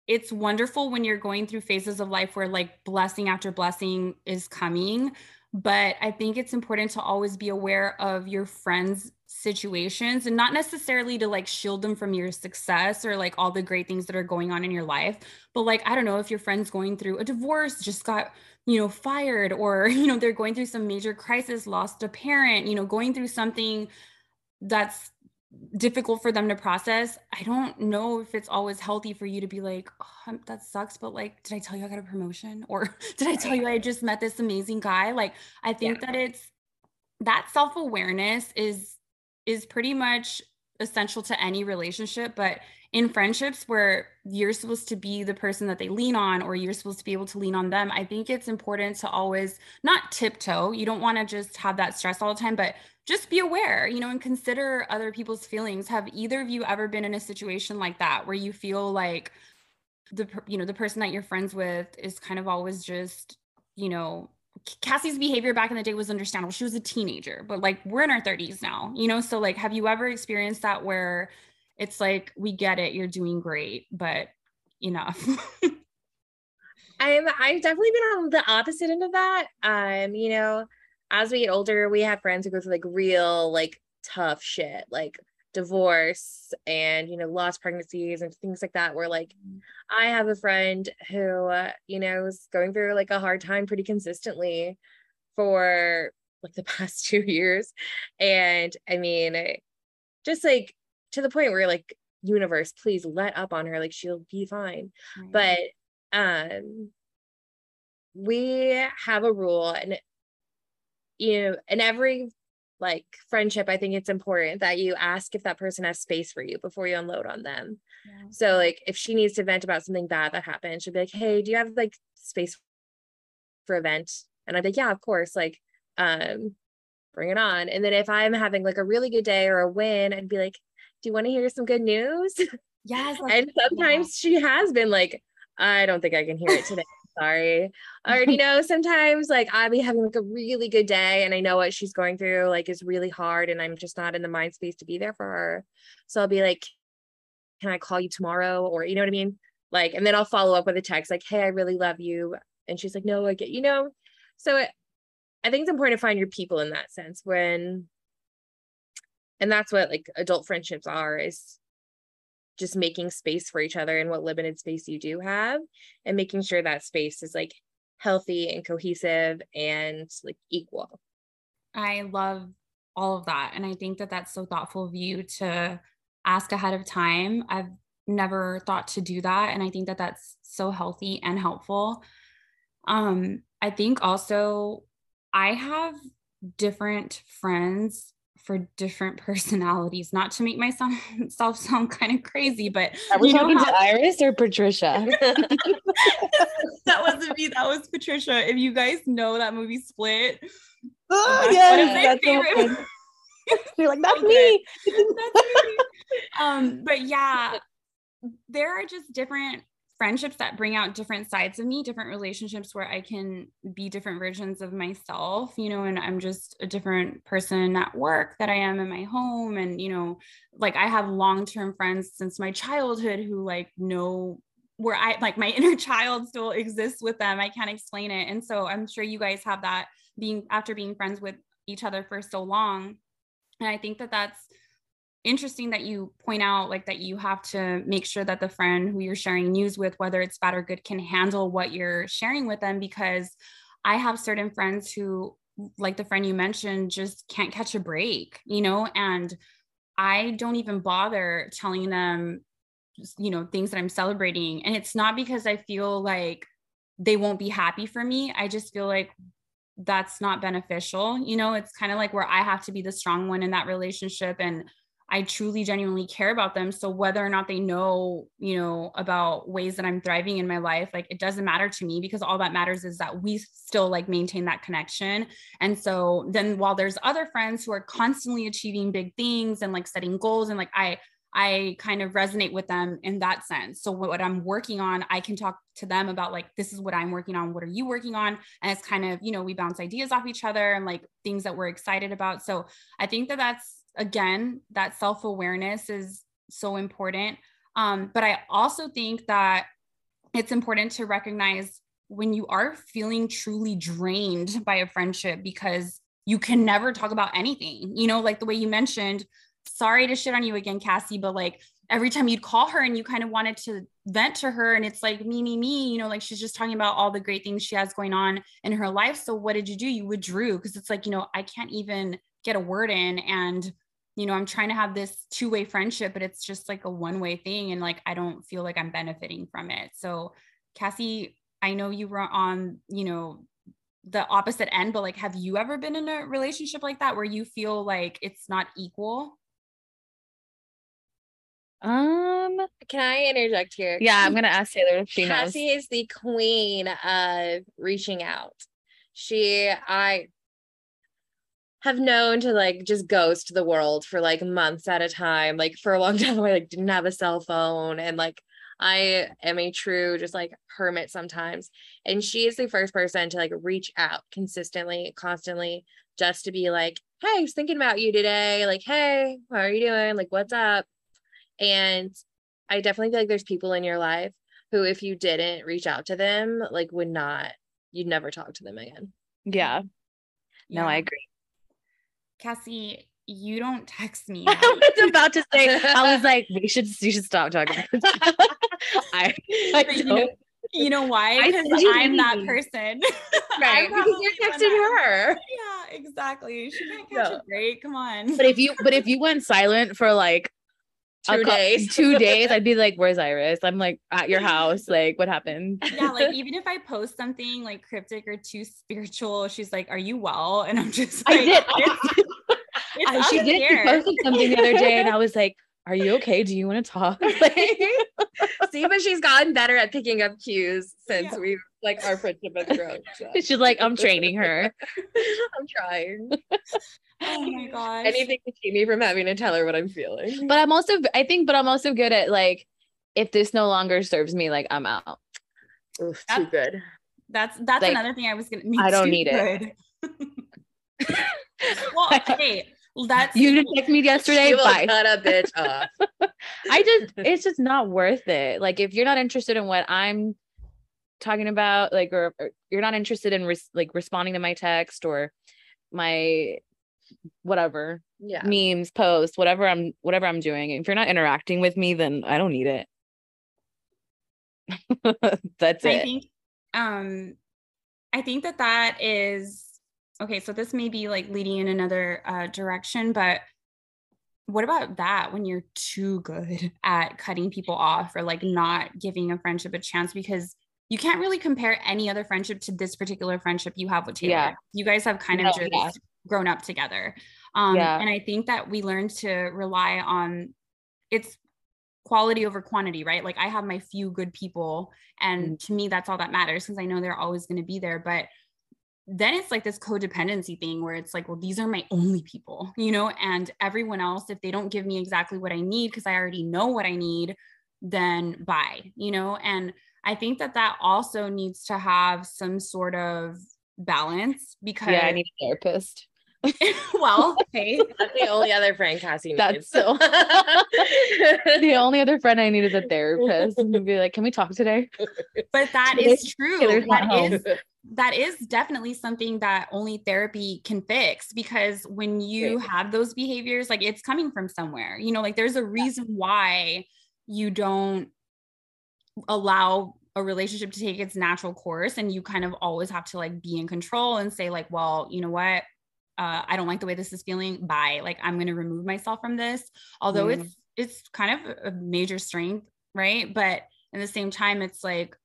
[0.08, 4.48] it's wonderful when you're going through phases of life where like blessing after blessing is
[4.48, 5.12] coming
[5.54, 10.54] but i think it's important to always be aware of your friends situations and not
[10.54, 14.16] necessarily to like shield them from your success or like all the great things that
[14.16, 15.18] are going on in your life
[15.54, 18.32] but like i don't know if your friend's going through a divorce just got
[18.66, 22.68] you know fired or you know they're going through some major crisis lost a parent
[22.68, 23.88] you know going through something
[24.62, 25.12] that's
[25.78, 27.18] difficult for them to process.
[27.34, 30.98] I don't know if it's always healthy for you to be like oh, that sucks
[30.98, 32.66] but like did i tell you i got a promotion?
[32.70, 35.12] Or did i tell you i just met this amazing guy?
[35.12, 36.12] Like i think yeah.
[36.12, 36.48] that it's
[37.22, 38.96] that self-awareness is
[39.46, 40.42] is pretty much
[40.80, 42.60] essential to any relationship but
[42.96, 46.74] in friendships where you're supposed to be the person that they lean on or you're
[46.74, 50.12] supposed to be able to lean on them i think it's important to always not
[50.12, 52.74] tiptoe you don't want to just have that stress all the time but
[53.06, 55.88] just be aware, you know, and consider other people's feelings.
[55.88, 59.32] Have either of you ever been in a situation like that where you feel like
[60.12, 63.38] the you know the person that you're friends with is kind of always just
[63.76, 64.30] you know
[64.82, 66.52] KC's behavior back in the day was understandable.
[66.52, 69.22] She was a teenager, but like we're in our 30s now, you know?
[69.22, 71.30] So, like, have you ever experienced that where
[71.78, 74.28] it's like, we get it, you're doing great, but
[74.82, 75.22] enough?
[77.00, 79.48] I'm I've definitely been on the opposite end of that.
[79.64, 80.66] Um, you know,
[81.12, 84.86] as we get older, we have friends who go through like real like tough shit,
[84.90, 85.18] like
[85.56, 89.62] divorce and you know lost pregnancies and things like that where like mm.
[89.90, 93.66] i have a friend who uh, you know is going through like a hard time
[93.66, 94.78] pretty consistently
[95.38, 96.12] for
[96.44, 97.72] like the past two years
[98.20, 99.34] and i mean
[100.26, 100.76] just like
[101.16, 103.80] to the point where like universe please let up on her.
[103.80, 104.92] Like she'll be fine.
[105.34, 105.72] Right.
[106.12, 106.90] but um
[108.14, 110.00] we have a rule and
[111.18, 112.32] you know in every
[112.80, 116.42] like friendship i think it's important that you ask if that person has space for
[116.42, 117.80] you before you unload on them.
[118.06, 118.28] Yeah.
[118.32, 121.12] so like if she needs to vent about something bad that happened she'll be like
[121.12, 122.58] hey do you have like space
[123.66, 124.12] for a vent?
[124.48, 125.36] And i'd be like yeah of course.
[125.36, 125.60] Like
[125.98, 126.56] um
[127.14, 127.70] bring it on.
[127.70, 130.38] And then if i'm having like a really good day or a win i'd be
[130.38, 130.58] like
[131.06, 132.34] do you want to hear some good news
[132.84, 135.22] yes and sometimes she has been like
[135.58, 136.84] I don't think I can hear it today.
[137.20, 137.72] Sorry.
[138.08, 141.40] Or, you know, sometimes like I'll be having like a really good day and I
[141.40, 144.28] know what she's going through like is really hard and I'm just not in the
[144.28, 145.66] mind space to be there for her.
[146.08, 146.66] So I'll be like,
[147.62, 148.66] can I call you tomorrow?
[148.66, 149.38] Or, you know what I mean?
[149.72, 152.36] Like, and then I'll follow up with a text like, hey, I really love you.
[152.68, 153.90] And she's like, no, I get, you know?
[154.38, 154.70] So it,
[155.44, 157.88] I think it's important to find your people in that sense when,
[159.40, 161.60] and that's what like adult friendships are is
[162.58, 165.60] just making space for each other and what limited space you do have
[166.06, 167.54] and making sure that space is like
[167.98, 171.00] healthy and cohesive and like equal.
[171.74, 172.50] I love
[172.96, 173.52] all of that.
[173.56, 175.80] And I think that that's so thoughtful of you to
[176.26, 177.44] ask ahead of time.
[177.50, 177.70] I've
[178.08, 179.54] never thought to do that.
[179.54, 182.04] And I think that that's so healthy and helpful.
[182.88, 184.84] Um, I think also
[185.34, 185.96] I have
[186.58, 188.14] different friends
[188.46, 190.14] for different personalities.
[190.14, 190.94] Not to make myself
[191.58, 195.06] sound kind of crazy, but are we talking how- to Iris or Patricia?
[196.86, 197.48] that wasn't me.
[197.48, 198.48] That was Patricia.
[198.48, 200.40] If you guys know that movie Split,
[201.10, 202.88] oh that's yes, that's
[203.78, 204.64] You're like that's me.
[204.86, 205.78] that's me.
[206.40, 207.58] Um, but yeah,
[208.50, 209.64] there are just different
[209.98, 214.20] friendships that bring out different sides of me, different relationships where I can be different
[214.20, 218.56] versions of myself, you know, and I'm just a different person at work that I
[218.56, 219.58] am in my home.
[219.58, 220.20] And, you know,
[220.58, 224.40] like I have long term friends since my childhood who like know
[224.78, 227.40] where I like my inner child still exists with them.
[227.40, 228.30] I can't explain it.
[228.30, 229.88] And so I'm sure you guys have that
[230.20, 231.36] being after being friends with
[231.68, 232.96] each other for so long.
[233.62, 234.40] And I think that that's
[235.26, 238.90] interesting that you point out like that you have to make sure that the friend
[238.90, 242.48] who you're sharing news with whether it's bad or good can handle what you're sharing
[242.48, 243.36] with them because
[243.84, 245.36] i have certain friends who
[245.78, 249.36] like the friend you mentioned just can't catch a break you know and
[249.98, 252.42] i don't even bother telling them
[253.18, 254.66] you know things that i'm celebrating.
[254.66, 256.46] And it's not because i feel like
[256.98, 258.34] they won't be happy for me.
[258.38, 259.12] I just feel like
[259.78, 261.54] that's not beneficial you know?
[261.54, 264.38] It's kind of like where i have to be the strong one in that relationship
[264.40, 264.64] and
[265.10, 266.72] I truly genuinely care about them.
[266.72, 270.58] So whether or not they know, you know, about ways that I'm thriving in my
[270.58, 273.88] life, like it doesn't matter to me because all that matters is that we still
[273.88, 275.28] like maintain that connection.
[275.62, 279.88] And so then while there's other friends who are constantly achieving big things and like
[279.88, 280.98] setting goals and like I
[281.38, 283.82] I kind of resonate with them in that sense.
[283.82, 286.94] So what I'm working on, I can talk to them about like this is what
[286.94, 288.38] I'm working on, what are you working on?
[288.62, 291.44] And it's kind of, you know, we bounce ideas off each other and like things
[291.44, 292.42] that we're excited about.
[292.42, 292.68] So
[293.00, 297.38] I think that that's again, that self awareness is so important.
[297.76, 299.68] Um, but I also think that
[300.34, 306.40] it's important to recognize when you are feeling truly drained by a friendship because you
[306.40, 309.26] can never talk about anything, you know, like the way you mentioned.
[309.68, 312.98] Sorry to shit on you again, KC, but like every time you'd call her and
[312.98, 315.98] you kind of wanted to vent to her and it's like me me me you
[315.98, 318.72] know like she's just talking about all the great things she has going on in
[318.72, 321.42] her life so what did you do you withdrew because it's like you know i
[321.42, 323.72] can't even get a word in and
[324.16, 326.90] you know, I'm trying to have this two way friendship, but it's just like a
[326.90, 327.72] one way thing.
[327.72, 329.92] And like, I don't feel like I'm benefiting from it.
[329.96, 330.34] So,
[330.80, 333.46] KC, I know you were on, you know,
[334.08, 337.26] the opposite end, but like, have you ever been in a relationship like that where
[337.26, 339.38] you feel like it's not equal?
[341.82, 342.58] Um,
[342.88, 343.98] can I interject here?
[344.00, 345.56] Yeah, I'm gonna ask Taylor if she KC knows.
[345.56, 348.56] is the queen of reaching out.
[349.14, 350.28] She, I,
[351.86, 355.56] have known to like just ghost the world for like months at a time.
[355.56, 358.42] Like for a long time, I like didn't have a cell phone and like
[358.80, 361.70] I am a true just like hermit sometimes.
[362.04, 365.86] And she is the first person to like reach out consistently, constantly,
[366.18, 368.66] just to be like, hey, I was thinking about you today.
[368.66, 370.16] Like, hey, how are you doing?
[370.16, 370.86] Like, what's up?
[371.60, 372.16] And
[372.68, 374.34] I definitely feel like there's people in your life
[374.72, 377.52] who, if you didn't reach out to them, like would not,
[377.92, 379.14] you'd never talk to them again.
[379.46, 379.84] Yeah.
[380.68, 381.28] No, I agree.
[382.44, 384.46] KC, you don't text me.
[384.48, 387.84] I was about to say, I was like, we should you should stop talking.
[389.14, 389.34] I,
[389.74, 390.32] I But you know- don't.
[390.74, 391.46] you know why?
[391.46, 393.02] Because I'm that person.
[393.62, 393.88] Right.
[393.88, 395.30] Because you're texting her.
[395.34, 396.70] Yeah, exactly.
[396.72, 397.38] She can't catch No.
[397.38, 397.82] a break.
[397.82, 398.36] Come on.
[398.38, 400.52] But if you but if you went silent for like
[401.28, 401.96] Two days.
[401.96, 404.88] two days, I'd be like, "Where's Iris?" I'm like at your house.
[404.88, 405.84] Like, what happened?
[405.96, 409.98] yeah, like even if I post something like cryptic or too spiritual, she's like, "Are
[409.98, 411.64] you well?" And I'm just like, I did.
[411.68, 411.82] Oh,
[412.18, 412.30] it's,
[412.98, 413.70] it's I, she did.
[413.70, 415.56] She posted something the other day, and I was like,
[415.88, 416.44] "Are you okay?
[416.44, 417.80] Do you want to talk?" Like,
[418.72, 421.40] See, but she's gotten better at picking up cues since Yeah.
[421.40, 422.98] we've like our friendship has grown.
[423.16, 423.30] so.
[423.36, 424.74] she's like, "I'm training her."
[425.60, 426.30] I'm trying.
[427.22, 428.06] Oh my gosh.
[428.06, 430.48] Anything to keep me from having to tell her what I'm feeling.
[430.48, 432.68] But I'm also, I think, but I'm also good at like,
[433.16, 435.20] if this no longer serves me, like I'm out.
[436.02, 436.82] Oof, That- too good.
[437.30, 438.64] That's that's Like, another thing I was gonna.
[438.80, 439.76] I don't too, need it.
[441.96, 442.68] well, hey,
[443.08, 444.50] that's You didn't text me yesterday.
[444.50, 444.86] She Bye.
[444.86, 445.90] cut a bitch off.
[446.70, 448.62] I just it's just not worth it.
[448.62, 450.36] Like if you're not interested in what I'm
[451.20, 455.04] talking about, like or, or you're not interested in res- like responding to my text
[455.04, 455.32] or
[455.92, 456.58] my
[457.44, 458.44] whatever Yeah.
[458.46, 460.72] memes, posts, whatever I'm whatever I'm doing.
[460.72, 462.88] If you're not interacting with me, then I don't need it.
[465.60, 466.04] That's I it.
[466.04, 466.26] think
[466.74, 467.36] um
[468.14, 469.64] I think that that is
[470.22, 473.42] okay, so this may be like leading in another uh direction, but
[474.48, 479.32] what about that when you're too good at cutting people off or like not giving
[479.32, 480.56] a friendship a chance because
[480.90, 484.32] you can't really compare any other friendship to this particular friendship you have with Taylor.
[484.32, 484.54] Yeah.
[484.72, 485.90] You guys have kind of just yeah.
[486.28, 487.16] Grown up together.
[487.54, 488.00] Um Yeah.
[488.00, 490.54] and I think that we learned to rely on
[491.12, 491.38] it's
[492.06, 493.24] quality over quantity, right?
[493.24, 496.78] Like I have my few good people and to me that's all that matters because
[496.78, 498.26] I know they're always going to be there, but
[499.08, 502.74] then it's like this codependency thing where it's like, well, these are my only people,
[502.76, 506.08] you know, and everyone else, if they don't give me exactly what I need, because
[506.08, 507.36] I already know what I need,
[507.82, 509.74] then bye, you know, and
[510.04, 513.38] I think that that also needs to have some sort of
[513.78, 516.08] balance because, yeah, I need a therapist.
[516.94, 519.38] well, hey, That's the only other friend KC needs.
[519.38, 519.98] That's so-
[521.60, 523.58] the only other friend I need is a therapist.
[523.58, 524.90] And be like, can we talk today?
[525.52, 526.60] but that Taylor- is true.
[526.60, 527.34] Taylor's not That home.
[527.34, 527.46] is
[527.94, 532.68] that is definitely something that only therapy can fix because when you Right.
[532.68, 536.86] have those behaviors like it's coming from somewhere you know like there's a reason why
[537.28, 538.10] you don't
[539.28, 543.18] allow a relationship to take its natural course and you kind of always have to
[543.18, 545.62] like be in control and say like well you know what
[546.18, 548.86] uh, i don't like the way this is feeling bye like i'm going to remove
[548.86, 549.64] myself from this.
[550.02, 550.40] Although Mm.
[550.44, 553.34] it's it's kind of a major strength right?
[553.34, 553.64] But
[553.94, 555.16] at the same time it's like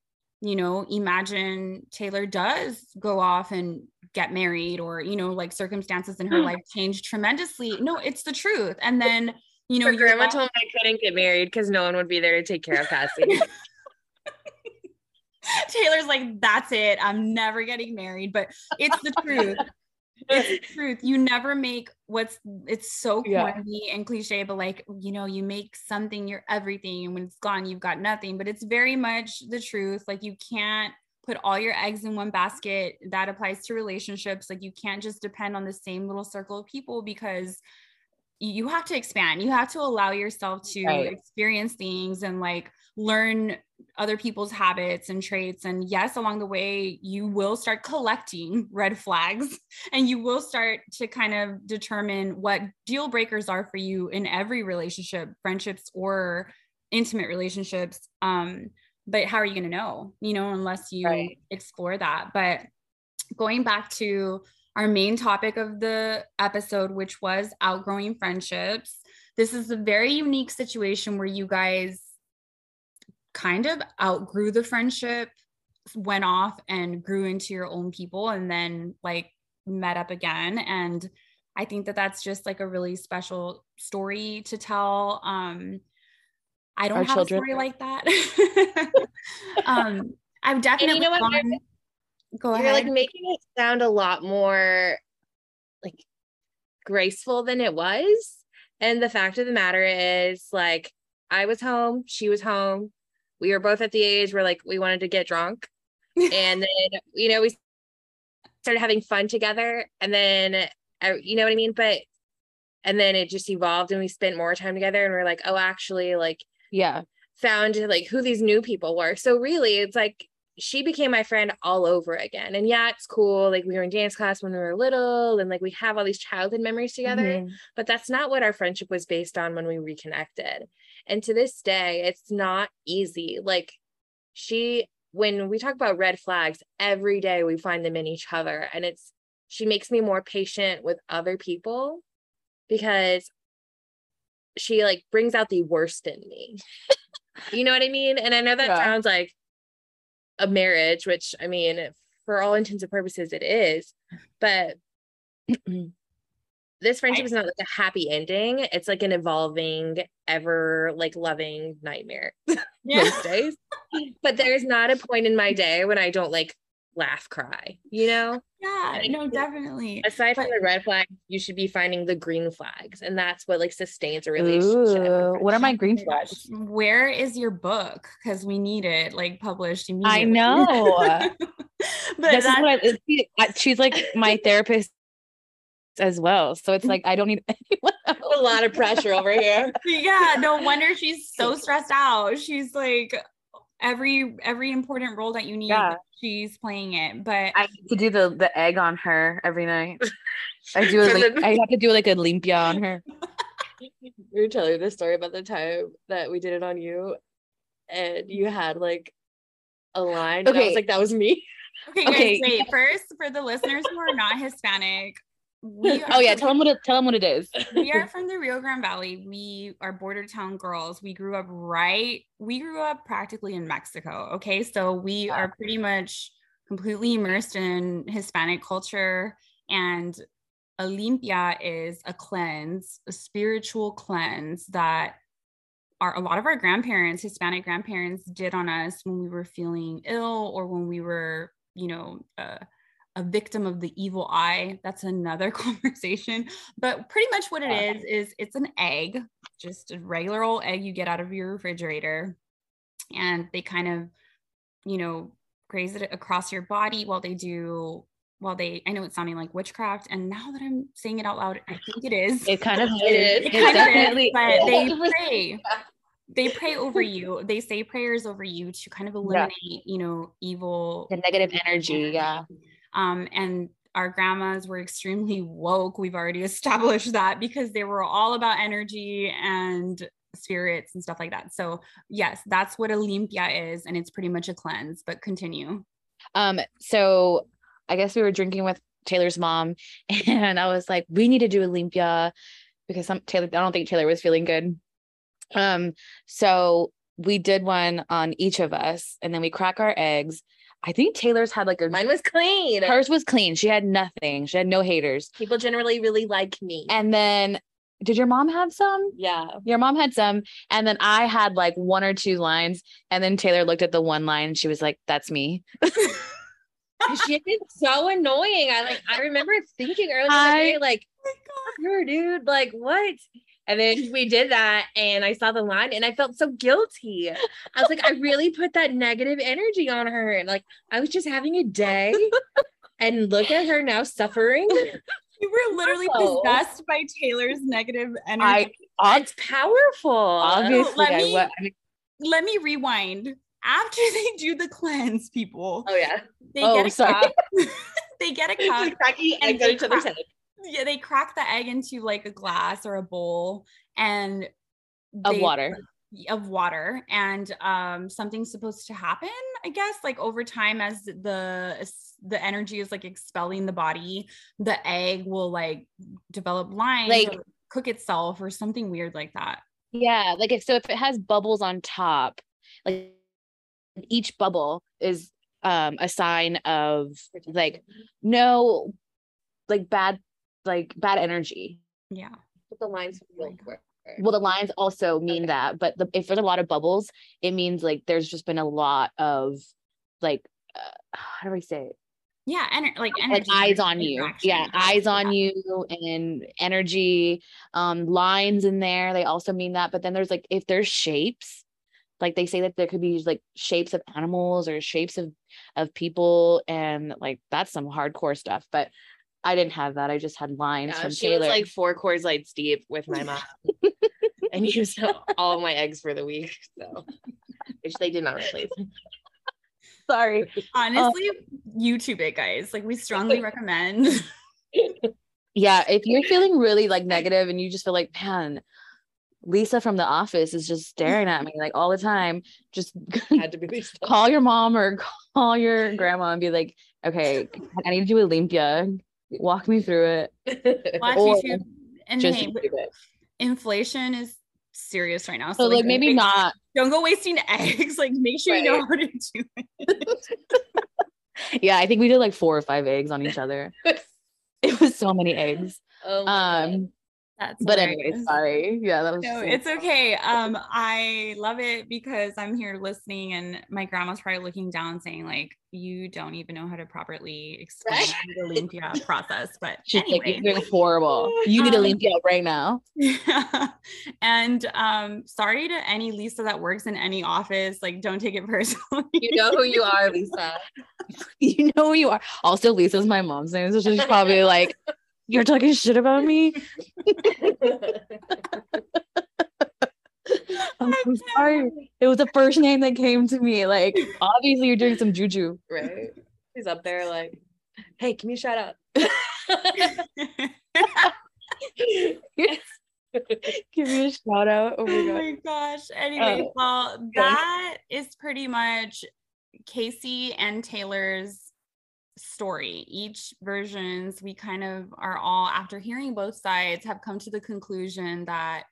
[0.40, 3.82] you know imagine taylor does go off and
[4.14, 6.44] get married or you know like circumstances in her Mm.
[6.44, 7.76] life change tremendously.
[7.80, 8.76] No it's the truth.
[8.82, 9.34] And then
[9.68, 11.94] you know Her you're grandma all- told me I couldn't get married because no one
[11.94, 13.40] would be there to take care of KC.
[15.68, 16.98] taylor's like that's it.
[17.02, 18.32] I'm never getting married.
[18.32, 19.56] But it's the truth
[20.28, 20.98] it's the truth.
[21.02, 23.52] You never make what's it's so Yeah.
[23.52, 27.38] corny and cliche but like you know you make something your everything and when it's
[27.38, 30.04] gone you've got nothing but it's very much the truth.
[30.08, 30.92] Like you can't
[31.24, 32.96] put all your eggs in one basket.
[33.10, 34.48] That applies to relationships.
[34.50, 37.60] Like you can't just depend on the same little circle of people because
[38.40, 41.12] you have to expand you have to allow yourself to Right.
[41.12, 43.56] experience things and like learn
[43.98, 48.96] other people's habits and traits and yes along the way you will start collecting red
[48.98, 49.58] flags
[49.92, 54.26] and you will start to kind of determine what deal breakers are for you in
[54.26, 56.50] every relationship friendships or
[56.90, 58.70] intimate relationships um
[59.06, 61.38] but how are you going to know you know unless you Right.
[61.50, 62.60] explore that but
[63.36, 64.42] going back to
[64.76, 68.98] our main topic of the episode which was outgrowing friendships
[69.36, 72.00] this is a very unique situation where you guys
[73.32, 75.28] kind of outgrew the friendship
[75.94, 79.30] went off and grew into your own people and then like
[79.66, 81.08] met up again and
[81.56, 85.80] i think that that's just like a really special story to tell um
[86.76, 87.40] i don't Our have children.
[87.40, 88.04] a story like that
[89.66, 90.12] um
[90.42, 91.20] i've definitely know what?
[91.20, 91.58] gone-
[92.38, 94.98] go You're ahead like making it sound a lot more
[95.84, 96.04] like
[96.84, 98.36] graceful than it was.
[98.80, 100.90] And the fact of the matter is, like,
[101.30, 102.92] I was home, she was home.
[103.40, 105.68] We were both at the age where like we wanted to get drunk.
[106.16, 107.56] and then, you know, we
[108.62, 109.86] started having fun together.
[110.00, 110.68] And then,
[111.02, 111.72] uh, you know what I mean?
[111.72, 111.98] But,
[112.84, 115.56] and then it just evolved and we spent more time together and we're like, oh,
[115.56, 117.02] actually, like, Yeah.
[117.36, 119.16] found like who these new people were.
[119.16, 120.26] So really, it's like
[120.60, 122.54] she became my friend all over again.
[122.54, 123.50] And yeah, it's cool.
[123.50, 126.04] Like we were in dance class when we were little and like we have all
[126.04, 127.52] these childhood memories together, Mhm.
[127.74, 130.68] but that's not what our friendship was based on when we reconnected.
[131.06, 133.38] And to this day, it's not easy.
[133.42, 133.72] Like
[134.34, 138.68] she, when we talk about red flags, every day we find them in each other.
[138.72, 139.12] And it's,
[139.48, 142.00] she makes me more patient with other people
[142.68, 143.30] because
[144.58, 146.58] she like brings out the worst in me.
[147.52, 148.18] you know what I mean?
[148.18, 148.84] And I know that Yeah.
[148.84, 149.32] sounds like
[150.40, 151.90] a marriage, which I mean,
[152.24, 153.94] for all intents and purposes, it is.
[154.40, 154.76] But
[156.80, 158.66] this friendship is not like a happy ending.
[158.72, 162.32] It's like an evolving, ever like loving nightmare
[162.84, 163.56] most days.
[164.22, 166.56] But there's not a point in my day when I don't like
[167.00, 168.40] laugh, cry, you know?
[168.60, 170.02] Yeah, And I no, definitely.
[170.06, 173.02] Aside from the red flag, you should be finding the green flags.
[173.02, 175.02] And that's what like sustains a relationship.
[175.08, 176.46] Ooh, what are my green my gosh, flags?
[176.50, 178.06] Where is your book?
[178.22, 180.66] Because we need it like published I know.
[181.38, 181.50] but
[182.18, 184.90] this is that- what I, see, I- she's like my therapist
[185.98, 186.54] as well.
[186.54, 188.18] So it's like I don't need anyone else.
[188.38, 189.72] a lot of pressure over here.
[189.86, 192.38] yeah, no wonder she's so stressed out.
[192.38, 193.14] She's like
[193.82, 195.96] every every important role that you need, Yeah.
[196.20, 197.24] she's playing it.
[197.24, 200.00] But I need to do the the egg on her every night.
[200.76, 203.02] I do For like I have to do like a limpia on her.
[203.80, 207.16] We were telling you the story about the time that we did it on you,
[207.88, 209.12] and you had like
[209.94, 210.46] a line.
[210.46, 211.42] Okay, I was like, that was me.
[211.88, 212.40] okay, guys, Okay.
[212.42, 212.66] wait.
[212.70, 215.16] First, for the listeners who are not Hispanic,
[215.62, 217.48] we Oh yeah, are- tell them what it, tell them what it is.
[217.74, 219.24] we are from the Rio Grande Valley.
[219.26, 221.02] We are border town girls.
[221.02, 224.30] We grew up right, we grew up practically in Mexico.
[224.34, 224.62] Okay.
[224.62, 225.36] So we Yeah.
[225.36, 226.32] are pretty much
[226.66, 229.36] completely immersed in Hispanic culture.
[229.68, 230.16] And
[230.78, 235.16] a limpia is a cleanse, a spiritual cleanse that
[236.00, 240.00] our a lot of our grandparents, Hispanic grandparents, did on us when we were feeling
[240.06, 242.56] ill or when we were, you know, uh,
[243.16, 244.78] a victim of the evil eye.
[244.82, 246.46] That's another conversation.
[246.78, 249.22] But pretty much what it is is it's an egg,
[249.58, 252.36] just a regular old egg you get out of your refrigerator,
[253.14, 254.08] and they kind of,
[254.84, 255.32] you know,
[255.68, 258.04] graze it across your body while they do.
[258.38, 261.36] While they, I know it's sounding like witchcraft, and now that I'm saying it out
[261.36, 262.48] loud, I think it is.
[262.48, 263.46] It kind of It is.
[263.46, 265.62] It It's kind of definitely is, but they pray.
[266.32, 267.42] They pray over you.
[267.42, 272.12] They say prayers over you to kind of eliminate, you know, evil the negative energy.
[272.14, 272.44] Yeah.
[272.94, 275.98] Um, and our grandmas were extremely woke.
[275.98, 281.30] We've already established that because they were all about energy and spirits and stuff like
[281.30, 281.52] that.
[281.52, 285.02] So yes, that's what a limpia is, and it's pretty much a cleanse.
[285.04, 285.84] But continue.
[286.34, 287.46] Um, so
[287.88, 289.74] I guess we were drinking with Taylor's mom,
[290.26, 292.32] and I was like, we need to do a limpia
[292.88, 294.78] because some Taylor, I don't think Taylor was feeling good.
[295.54, 295.92] Um,
[296.26, 300.42] so we did one on each of us, and then we crack our eggs.
[300.82, 302.82] I think Taylor's had like a Mine was clean.
[302.82, 303.54] hers was clean.
[303.54, 304.46] She had nothing.
[304.46, 305.30] She had no haters.
[305.36, 306.86] People generally really like me.
[306.88, 307.60] And then
[308.02, 309.10] did your mom have some?
[309.14, 309.46] yeah.
[309.64, 313.36] Your mom had some, and then I had like one or two lines, and then
[313.36, 315.62] Taylor looked at the one line and she was like, "That's me."
[317.26, 318.68] she so annoying.
[318.72, 323.14] I like I remember thinking earlier I- day, like, oh her dude, like what?
[323.70, 327.30] And then we did that and I saw the line and I felt so guilty.
[327.30, 330.32] I was like, I really put that negative energy on her.
[330.32, 332.12] And like I was just having a day.
[333.02, 334.68] And look at her now suffering.
[335.40, 336.42] You were literally Oh.
[336.42, 338.74] possessed by Taylor's negative energy.
[339.00, 340.10] I It's powerful.
[340.10, 341.72] obviously let I me- I mean,
[342.20, 343.34] Let me rewind.
[343.64, 346.20] After they do the cleanse, people, Oh yeah.
[346.54, 347.12] they Oh, get a sorry.
[347.22, 347.32] cup.
[348.20, 349.76] they get a cup Cracking and they
[350.68, 350.78] each other's crack- head.
[350.78, 354.48] yeah, they crack the egg into like a glass or a bowl and
[355.24, 355.76] of water.
[356.28, 359.28] of water and um something's supposed to happen
[359.64, 361.88] i guess like over time as the
[362.26, 365.86] the energy is like expelling the body the egg will like
[366.32, 369.60] develop lines Like- or cook itself or something weird like that
[369.92, 372.40] Yeah, like if so if it has bubbles on top,
[372.84, 373.12] like
[374.08, 375.30] each bubble is
[375.62, 377.82] um a sign of like
[378.22, 378.92] no
[379.68, 380.18] like bad
[380.64, 381.78] like bad energy.
[382.10, 382.34] yeah
[382.68, 383.78] But the lines feel God.
[384.18, 385.46] Well, the lines also mean Okay.
[385.48, 387.10] that, but the, if there's a lot of bubbles,
[387.42, 389.54] it means like there's just been a lot of
[390.20, 390.42] like
[390.74, 390.80] uh,
[391.14, 391.96] how do I say it?
[392.46, 395.52] yeah and like like eyes on you yeah eyes on you
[395.90, 397.42] and energy
[397.74, 401.64] um lines in there they also mean that but then there's like if there's shapes
[402.20, 405.32] like they say that there could be like shapes of animals or shapes of
[405.76, 408.88] of people and like that's some hardcore stuff but
[409.44, 411.94] i didn't have that i just had lines Yeah, from she taylor was like four
[411.94, 413.38] Coors Lights deep with my mom.
[414.52, 416.56] and used uh, all of my eggs for the week.
[416.78, 417.04] So
[417.82, 418.70] which they did not replace.
[420.10, 420.42] Sorry.
[420.42, 421.30] Um, Honestly,
[421.78, 422.72] YouTube it, guys.
[422.72, 424.08] Like we strongly recommend.
[425.52, 428.60] Yeah, if you're feeling really like negative and you just feel like, man,
[429.42, 432.92] Lisa from the office is just staring at me like all the time, just
[433.28, 434.98] Had to be call your mom or
[435.34, 437.48] call your grandma and be like, okay,
[437.84, 439.00] I need to do a limpia.
[439.30, 440.98] Walk me through it.
[441.00, 441.60] Watch Or YouTube.
[442.06, 442.52] And Just hey,
[443.38, 444.34] inflation is
[444.72, 445.52] serious right now.
[445.52, 447.98] So like maybe don't- Don't go wasting eggs.
[447.98, 450.28] Like make sure you know how to do it.
[451.62, 453.72] Yeah, I think we did like four or five eggs on each other.
[454.62, 455.80] It was so many eggs.
[456.04, 456.74] Oh my God.
[456.74, 456.92] Um,
[457.40, 458.22] That's but hilarious.
[458.24, 458.78] sorry.
[458.82, 460.14] Yeah, that was No, it's okay.
[460.16, 465.24] Um, I love it because I'm here listening, and my grandma's probably looking down, saying
[465.24, 468.12] like, "You don't even know how to properly explain Right.
[468.36, 471.32] the limpia process." But She's like, anyway, you're doing horrible.
[471.46, 472.82] You need Um, a limpia right now.
[472.94, 473.68] Yeah.
[474.22, 477.78] And um, sorry to any Lisa that works in any office.
[477.80, 479.04] Like, don't take it personally.
[479.14, 480.52] You know who you are, Lisa.
[481.40, 482.20] You know who you are.
[482.44, 484.74] Also, Lisa's my mom's name, so she's probably like,
[485.30, 486.52] "You're talking shit about me."
[490.80, 491.90] I'm so sorry.
[492.00, 493.66] It was the first name that came to me.
[493.66, 495.58] Like, obviously, you're doing some juju.
[495.70, 496.10] right.
[496.54, 497.38] He's up there like,
[497.98, 498.76] hey, can you shut up?
[501.76, 502.18] Give
[503.88, 504.74] me a shout out.
[504.78, 505.14] Oh oh my god.
[505.14, 505.80] my gosh.
[505.94, 509.04] Anyway, Oh, well, that is pretty much
[509.68, 511.49] KC and Taylor's
[512.20, 512.84] story.
[512.86, 517.40] Each versions, we kind of are all, after hearing both sides, have come to the
[517.40, 518.64] conclusion that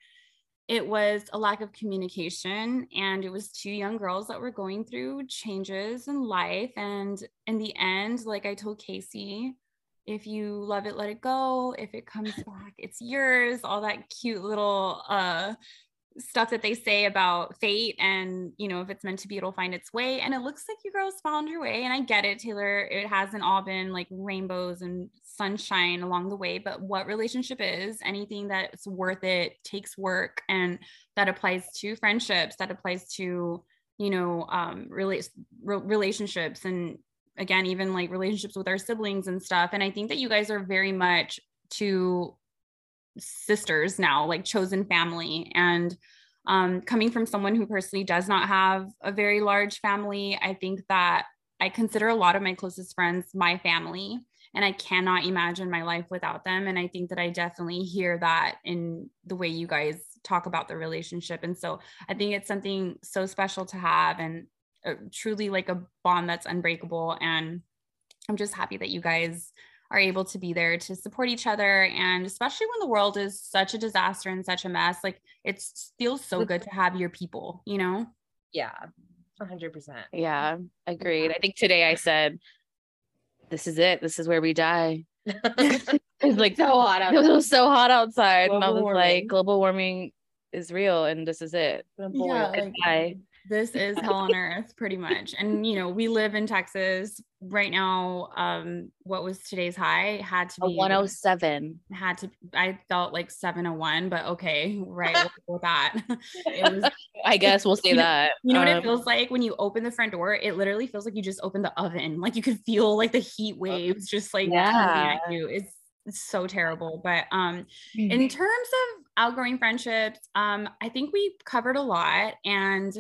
[0.69, 4.85] it was a lack of communication and it was two young girls that were going
[4.85, 6.73] through changes in life.
[6.77, 9.53] And in the end, like I told KC,
[10.07, 11.75] if you love it, let it go.
[11.79, 13.61] If it comes back, it's yours.
[13.65, 15.55] All that cute little uh
[16.19, 19.53] stuff that they say about fate and you know if it's meant to be it'll
[19.53, 22.25] find its way and it looks like you girls found your way and i get
[22.25, 27.07] it taylor it hasn't all been like rainbows and sunshine along the way but what
[27.07, 30.79] relationship is anything that's worth it takes work and
[31.17, 33.63] that applies to friendships that applies to
[33.99, 35.23] you know um re-
[35.63, 36.99] relationships and
[37.37, 40.51] again even like relationships with our siblings and stuff and i think that you guys
[40.51, 41.39] are very much
[41.71, 42.35] to
[43.19, 45.51] sisters now like chosen family.
[45.55, 45.97] And
[46.49, 50.81] um, coming from someone who personally does not have a very large family i think
[50.89, 51.27] that
[51.61, 54.19] i consider a lot of my closest friends my family
[54.55, 56.67] and i cannot imagine my life without them.
[56.67, 60.67] And i think that i definitely hear that in the way you guys talk about
[60.67, 61.45] the relationship.
[61.45, 64.47] And so i think it's something so special to have and
[64.87, 67.19] uh, truly like a bond that's unbreakable.
[67.21, 67.61] And
[68.29, 69.53] i'm just happy that you guys
[69.91, 73.41] are able to be there to support each other and especially when the world is
[73.41, 75.63] such a disaster and such a mess like it
[75.99, 78.07] feels so good to have your people you know
[78.53, 78.73] yeah,
[79.41, 79.89] 100%.
[80.13, 81.31] Yeah, agreed.
[81.31, 82.39] I think today I said,
[83.51, 84.01] "This is it.
[84.01, 87.15] This is where we die." It's like so hot out.
[87.15, 89.01] it was so hot outside, and I was warming.
[89.03, 90.13] like, "Global warming
[90.53, 93.17] is real, and this is it." Yeah, like- die.
[93.49, 97.71] This is hell on earth pretty much and you know we live in texas right
[97.71, 101.79] now um what was today's high had to A be 107.
[101.93, 105.95] had to i felt like 701 but okay right with that
[106.47, 106.91] it was
[107.25, 108.31] I guess we'll say You know- that.
[108.45, 110.35] You know what Um, it feels like when you open the front door?
[110.35, 112.21] It literally feels like you just opened the oven.
[112.21, 115.19] Like you could feel like the heat waves just like Yeah.
[115.27, 115.49] at you.
[115.49, 115.75] It's,
[116.07, 117.01] it's so terrible.
[117.03, 122.97] But um in terms of outgrowing friendships, um, I think we covered a lot and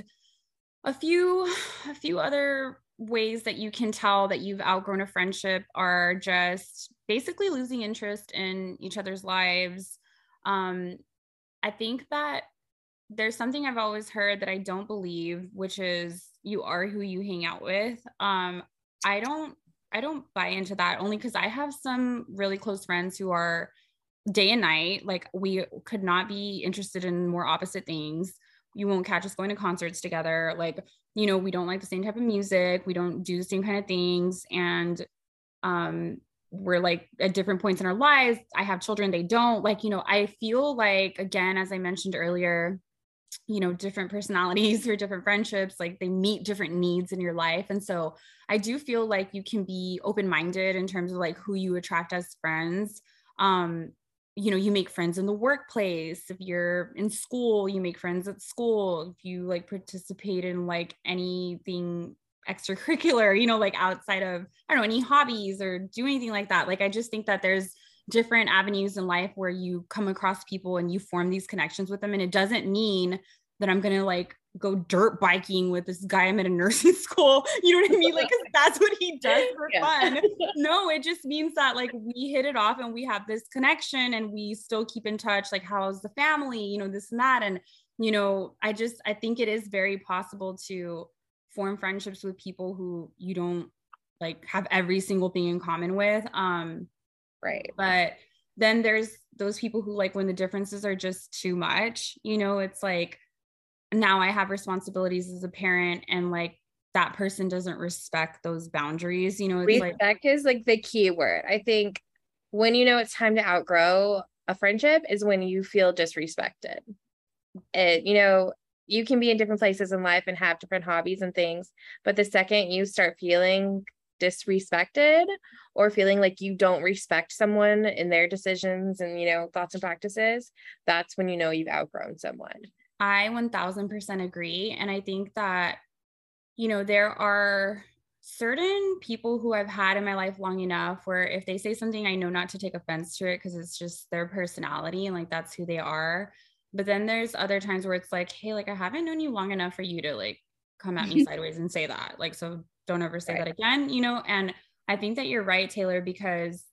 [0.84, 1.44] a few
[1.88, 6.92] a few other ways that you can tell that you've outgrown a friendship are just
[7.06, 9.98] basically losing interest in each other's lives.
[10.44, 10.96] Um,
[11.62, 12.42] I think that
[13.08, 17.20] there's something I've always heard that I don't believe, which is you are who you
[17.20, 17.98] hang out with.
[18.20, 18.62] Um,
[19.04, 19.56] I don't
[19.92, 23.70] I don't buy into that only because I have some really close friends who are
[24.30, 25.06] day and night.
[25.06, 28.34] Like we could not be interested in more opposite things.
[28.74, 30.54] You won't catch us going to concerts together.
[30.56, 30.78] Like,
[31.14, 32.86] you know, we don't like the same type of music.
[32.86, 34.44] We don't do the same kind of things.
[34.50, 35.04] And
[35.62, 36.18] um
[36.50, 38.38] we're like at different points in our lives.
[38.56, 39.62] I have children, they don't.
[39.62, 42.80] Like, you know, I feel like again, as I mentioned earlier,
[43.46, 47.66] you know, different personalities for different friendships, like they meet different needs in your life.
[47.70, 48.16] And so
[48.48, 52.12] I do feel like you can be open-minded in terms of like who you attract
[52.12, 53.02] as friends.
[53.38, 53.92] Um,
[54.38, 56.30] you know, you make friends in the workplace.
[56.30, 59.14] If you're in school, you make friends at school.
[59.16, 62.14] If you like participate in like anything
[62.48, 66.50] extracurricular, you know, like outside of, I don't know, any hobbies or do anything like
[66.50, 66.68] that.
[66.68, 67.74] Like, I just think that there's
[68.10, 72.00] different avenues in life where you come across people and you form these connections with
[72.00, 72.12] them.
[72.12, 73.18] And it doesn't mean
[73.60, 77.44] that I'm gonna like go dirt biking with this guy I'm at a nursing school.
[77.62, 78.14] You know what I mean?
[78.14, 79.80] Like, cause that's what he does for yeah.
[79.80, 80.22] fun.
[80.56, 84.14] No, it just means that like we hit it off and we have this connection
[84.14, 85.52] and we still keep in touch.
[85.52, 86.62] Like, how's the family?
[86.62, 87.42] You know, this and that.
[87.42, 87.60] And,
[87.98, 91.06] you know, I just, I think it is very possible to
[91.54, 93.70] form friendships with people who you don't
[94.20, 96.26] like have every single thing in common with.
[96.34, 96.88] Um,
[97.42, 97.70] right.
[97.76, 98.14] But
[98.56, 102.58] then there's those people who like when the differences are just too much, you know,
[102.58, 103.18] it's like,
[103.92, 106.58] now I have responsibilities as a parent and like
[106.94, 111.44] that person doesn't respect those boundaries, you know, respect like- is like the key word.
[111.48, 112.00] I think
[112.50, 116.80] when you know it's time to outgrow a friendship is when you feel disrespected.
[117.74, 118.52] It, you know,
[118.86, 121.70] you can be in different places in life and have different hobbies and things,
[122.04, 123.84] but the second you start feeling
[124.20, 125.26] disrespected
[125.74, 129.80] or feeling like you don't respect someone in their decisions and you know thoughts and
[129.80, 130.50] practices
[130.88, 132.62] that's when you know you've outgrown someone
[133.00, 134.76] I 1000% agree.
[134.78, 135.78] And I think that,
[136.56, 137.84] you know, there are
[138.20, 142.06] certain people who I've had in my life long enough where if they say something,
[142.06, 145.30] I know not to take offense to it because it's just their personality and like
[145.30, 146.32] that's who they are.
[146.74, 149.52] But then there's other times where it's like, hey, like I haven't known you long
[149.52, 150.38] enough for you to like
[150.78, 152.16] come at me sideways and say that.
[152.18, 153.44] Like, so don't ever say right.
[153.44, 154.22] that again, you know?
[154.26, 154.52] And
[154.88, 156.64] I think that you're right, Taylor, because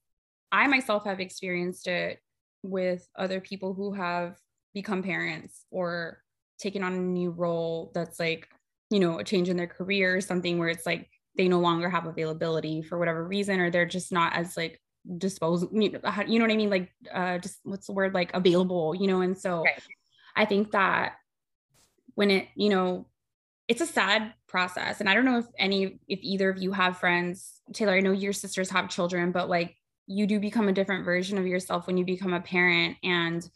[0.52, 2.20] I myself have experienced it
[2.64, 4.38] with other people who have
[4.76, 6.22] become parents or
[6.60, 8.48] taking on a new role that's like,
[8.92, 12.06] you know, a change in their career, something where it's like they no longer have
[12.06, 14.80] availability for whatever reason, or they're just not as like
[15.18, 16.70] disposable, you know, what I mean?
[16.70, 19.22] Like, uh, just what's the word like available, you know?
[19.22, 19.82] And so right.
[20.36, 21.14] I think that
[22.14, 23.08] when it, you know,
[23.68, 25.00] it's a sad process.
[25.00, 28.12] And I don't know if any, if either of you have friends, Taylor, I know
[28.12, 31.98] your sisters have children, but like you do become a different version of yourself when
[31.98, 32.98] you become a parent.
[33.04, 33.48] And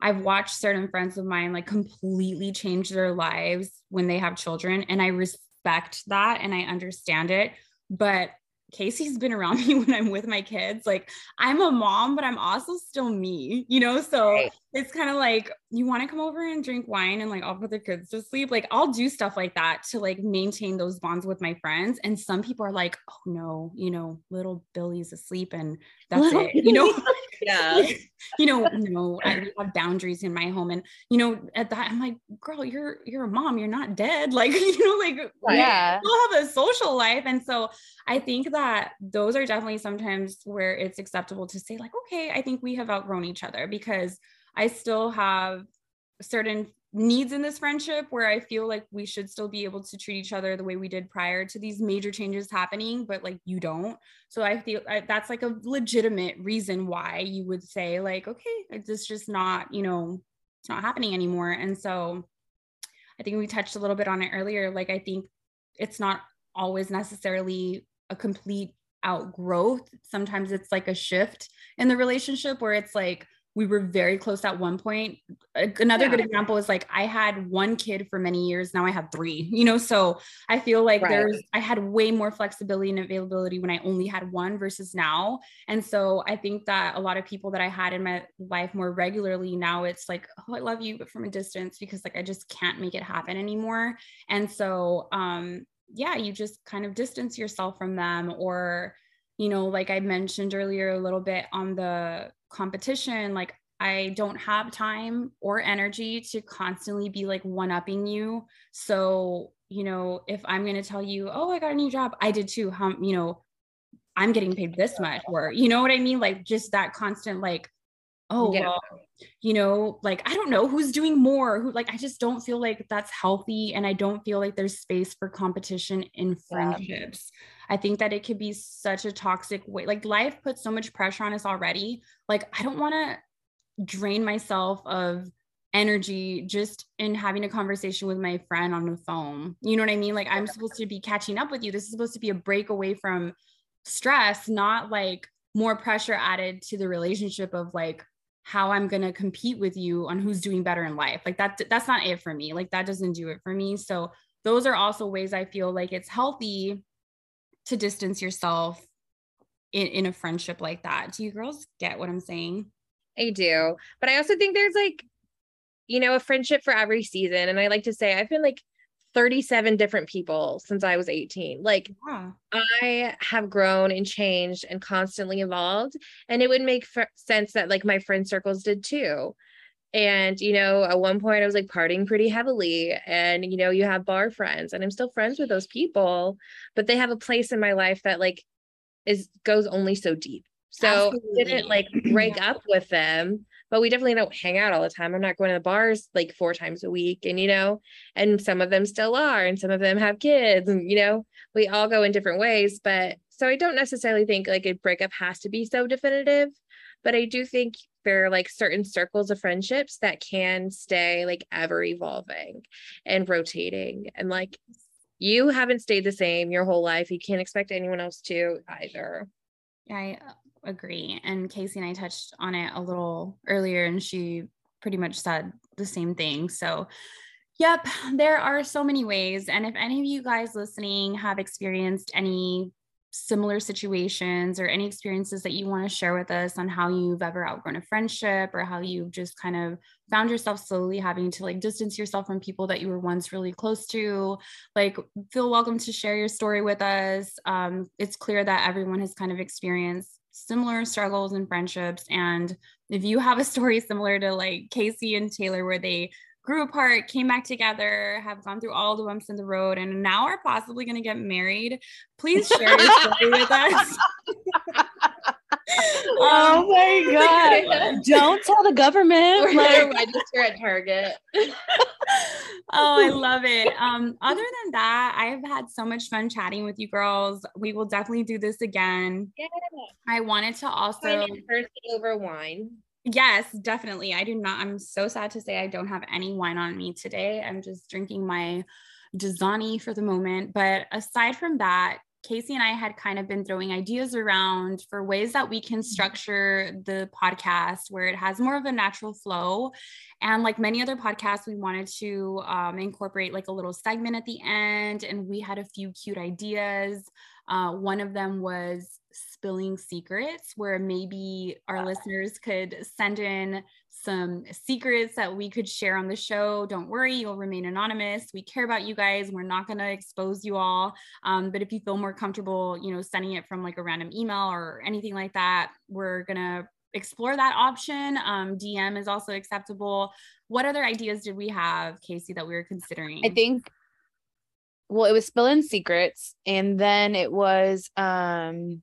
[0.00, 4.84] I've watched certain friends of mine like completely change their lives when they have children.
[4.88, 7.52] And I respect that and I understand it.
[7.88, 8.30] But
[8.74, 10.86] KC's been around me when I'm with my kids.
[10.86, 14.00] Like I'm a mom, but I'm also still me, you know?
[14.00, 14.52] So right.
[14.72, 17.56] it's kind of like you want to come over and drink wine and like I'll
[17.56, 18.50] put the kids to sleep.
[18.52, 21.98] Like I'll do stuff like that to like maintain those bonds with my friends.
[22.04, 25.76] And some people are like, oh no, you know, little Billy's asleep and
[26.08, 26.92] that's it, you know?
[27.42, 27.84] yeah.
[28.38, 30.70] you know, no, I have boundaries in my home.
[30.70, 34.32] And you know, at that, I'm like, girl, you're you're a mom, you're not dead.
[34.36, 37.22] Like, you know, like yeah, you'll have a social life.
[37.24, 37.70] And so
[38.06, 42.42] I think that those are definitely sometimes where it's acceptable to say, like, okay, I
[42.42, 44.18] think we have outgrown each other because
[44.56, 45.64] I still have
[46.22, 49.98] certain needs in this friendship where I feel like we should still be able to
[49.98, 53.38] treat each other the way we did prior to these major changes happening, but like
[53.44, 53.98] you don't.
[54.30, 58.64] So I feel I, that's like a legitimate reason why you would say, like, okay,
[58.70, 60.22] it's just not, you know,
[60.62, 61.50] it's not happening anymore.
[61.50, 62.24] And so
[63.20, 64.70] I think we touched a little bit on it earlier.
[64.70, 65.26] Like, I think
[65.74, 66.20] it's not
[66.54, 69.88] always necessarily a complete outgrowth.
[70.02, 73.26] Sometimes it's like a shift in the relationship where it's like,
[73.56, 75.18] we were very close at one point.
[75.54, 76.10] Another yeah.
[76.10, 78.74] good example is like I had one kid for many years.
[78.74, 81.08] Now I have three, you know, so I feel like right.
[81.08, 85.40] there's, I had way more flexibility and availability when I only had one versus now.
[85.68, 88.74] And so I think that a lot of people that I had in my life
[88.74, 92.16] more regularly now it's like, oh, I love you, but from a distance because like
[92.16, 93.96] I just can't make it happen anymore.
[94.28, 98.94] And so, um, yeah, you just kind of distance yourself from them or,
[99.38, 104.36] you know, like I mentioned earlier a little bit on the competition, like I don't
[104.36, 108.46] have time or energy to constantly be like one upping you.
[108.72, 112.16] So, you know, if I'm going to tell you, oh, I got a new job,
[112.20, 112.70] I did too.
[112.70, 113.42] How, you know,
[114.16, 116.18] I'm getting paid this much, or you know what I mean?
[116.20, 117.68] Like just that constant, like,
[118.30, 118.60] oh, yeah.
[118.60, 118.80] well,
[119.42, 122.58] you know, like I don't know who's doing more, who like I just don't feel
[122.58, 123.74] like that's healthy.
[123.74, 127.30] And I don't feel like there's space for competition in friendships.
[127.30, 127.55] Yeah.
[127.68, 129.86] I think that it could be such a toxic way.
[129.86, 132.02] Like life puts so much pressure on us already.
[132.28, 135.30] Like I don't want to drain myself of
[135.74, 139.56] energy just in having a conversation with my friend on the phone.
[139.60, 140.14] You know what I mean?
[140.14, 141.70] Like I'm supposed to be catching up with you.
[141.70, 143.34] This is supposed to be a break away from
[143.84, 148.04] stress, not like more pressure added to the relationship of like
[148.42, 151.22] how I'm going to compete with you on who's doing better in life.
[151.26, 152.52] Like that that's not it for me.
[152.52, 153.76] Like that doesn't do it for me.
[153.76, 154.12] So
[154.44, 156.82] those are also ways I feel like it's healthy
[157.66, 158.84] to distance yourself
[159.72, 161.12] in, in a friendship like that.
[161.12, 162.66] Do you girls get what I'm saying?
[163.18, 163.76] I do.
[164.00, 165.04] But I also think there's like,
[165.86, 167.48] you know, a friendship for every season.
[167.48, 168.62] And I like to say, I've been like
[169.14, 171.62] 37 different people since I was 18.
[171.62, 172.30] Like, yeah.
[172.52, 175.94] I have grown and changed and constantly evolved.
[176.28, 179.34] And it would make f- sense that like my friend circles did too.
[179.96, 182.94] And, you know, at one point I was like partying pretty heavily.
[183.06, 186.36] And, you know, you have bar friends and I'm still friends with those people,
[186.74, 188.44] but they have a place in my life that like
[189.06, 190.44] is goes only so deep.
[190.68, 194.82] So I didn't like break up with them, but we definitely don't hang out all
[194.82, 195.14] the time.
[195.14, 197.24] I'm not going to the bars like four times a week.
[197.24, 197.80] And, you know,
[198.14, 201.24] and some of them still are, and some of them have kids, and, you know,
[201.54, 202.80] we all go in different ways.
[202.84, 206.50] But so I don't necessarily think like a breakup has to be so definitive,
[207.06, 211.46] but I do think there are like certain circles of friendships that can stay like
[211.52, 212.62] ever evolving
[213.06, 214.10] and rotating.
[214.16, 214.58] And like
[215.20, 217.12] you haven't stayed the same your whole life.
[217.12, 219.28] You can't expect anyone else to either.
[219.88, 220.18] I
[220.64, 221.20] agree.
[221.22, 224.42] And KC and I touched on it a little earlier, and she
[224.82, 226.48] pretty much said the same thing.
[226.48, 226.88] So,
[227.56, 229.48] yep, there are so many ways.
[229.48, 232.72] And if any of you guys listening have experienced any
[233.10, 237.22] similar situations or any experiences that you want to share with us on how you've
[237.22, 239.78] ever outgrown a friendship or how you've just kind of
[240.10, 243.52] found yourself slowly having to like distance yourself from people that you were once really
[243.52, 244.38] close to?
[244.74, 244.98] Like
[245.32, 247.38] feel welcome to share your story with us.
[247.44, 252.54] Um, it's clear that everyone has kind of experienced similar struggles and friendships and
[252.90, 256.10] if you have a story similar to like KC and taylor where they
[256.46, 260.02] grew apart, came back together, have gone through all the bumps in the road, and
[260.02, 261.80] now are possibly going to get married,
[262.18, 263.98] please share your story with us.
[266.18, 268.02] oh um, my god!
[268.04, 269.42] Don't tell the government.
[269.42, 271.12] We're like, register at Target.
[271.34, 271.48] oh,
[272.72, 273.72] I love it.
[273.78, 277.44] Um, other than that, I've had so much fun chatting with you girls.
[277.56, 279.32] We will definitely do this again.
[279.36, 279.46] Yeah.
[280.08, 282.70] I wanted to also person over wine.
[283.08, 284.14] Yes, definitely.
[284.14, 284.60] I do not.
[284.60, 287.40] I'm so sad to say I don't have any wine on me today.
[287.40, 288.64] I'm just drinking my
[289.16, 290.52] Dasani for the moment.
[290.52, 291.98] But aside from that,
[292.28, 295.78] KC and I had kind of been throwing ideas around for ways that we can
[295.78, 295.82] mm-hmm.
[295.82, 299.70] structure the podcast where it has more of a natural flow.
[300.20, 304.24] And like many other podcasts, we wanted to um, incorporate like a little segment at
[304.24, 305.04] the end.
[305.04, 307.08] And we had a few cute ideas.
[307.48, 308.98] Uh, one of them was
[309.32, 315.96] spilling secrets, where maybe our listeners could send in some secrets that we could share
[315.96, 316.66] on the show.
[316.66, 318.26] Don't worry, you'll remain anonymous.
[318.32, 319.30] We care about you guys.
[319.30, 320.94] We're not going to expose you all.
[321.24, 324.10] Um, but if you feel more comfortable, you know, sending it from like a random
[324.14, 328.18] email or anything like that, we're going to explore that option.
[328.24, 330.12] Um, DM is also acceptable.
[330.48, 333.22] What other ideas did we have, KC, that we were considering?
[333.24, 333.70] I think
[334.88, 338.82] well, it was spilling secrets, and then it was um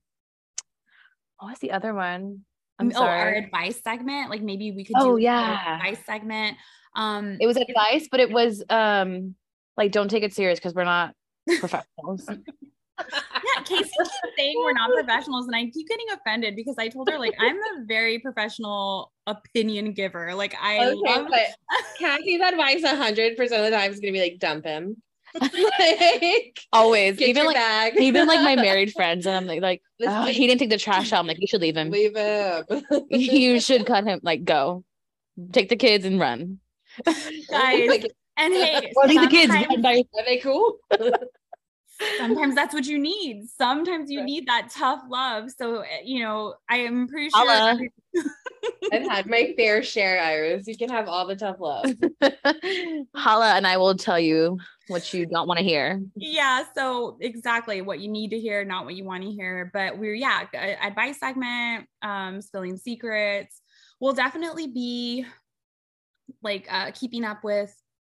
[1.40, 2.42] what was the other one?
[2.80, 3.20] I'm oh, sorry.
[3.20, 4.30] our advice segment.
[4.30, 5.76] Like maybe we could oh, yeah.
[5.76, 6.58] advice segment.
[6.96, 9.36] Um it was advice, but it was um
[9.78, 11.14] like don't take it serious because we're not
[11.60, 12.28] professionals.
[12.30, 17.10] yeah, KC keeps saying we're not professionals, and I keep getting offended because I told
[17.10, 20.34] her like I'm a very professional opinion giver.
[20.36, 24.14] Like I okay, love but Kathy's advice a hundred percent of the time is gonna
[24.14, 25.02] be like dump him.
[25.42, 27.20] Like, always.
[27.22, 27.94] even like bag.
[27.98, 31.12] even like my married friends and i'm like like oh, he didn't take the trash
[31.12, 31.20] out.
[31.20, 31.90] I'm like you should leave him.
[31.90, 32.66] Leave him.
[33.10, 34.84] You should cut him like go.
[35.52, 36.60] Take the kids and run.
[37.06, 38.06] Guys
[38.38, 40.78] and hey well, leave the kids are they cool?
[42.18, 43.48] Sometimes that's what you need.
[43.48, 45.52] Sometimes you need that tough love.
[45.52, 47.78] So eh, you know i am pretty sure
[48.92, 50.68] I've had my fair share, Iris.
[50.68, 51.86] You can have all the tough love.
[53.16, 56.02] Holla, and I will tell you what you don't want to hear.
[56.16, 56.64] Yeah.
[56.76, 59.70] So exactly what you need to hear, not what you want to hear.
[59.74, 60.46] But we're yeah,
[60.82, 63.62] advice segment, um, spilling secrets.
[64.00, 65.26] We'll definitely be
[66.42, 67.74] like uh, keeping up with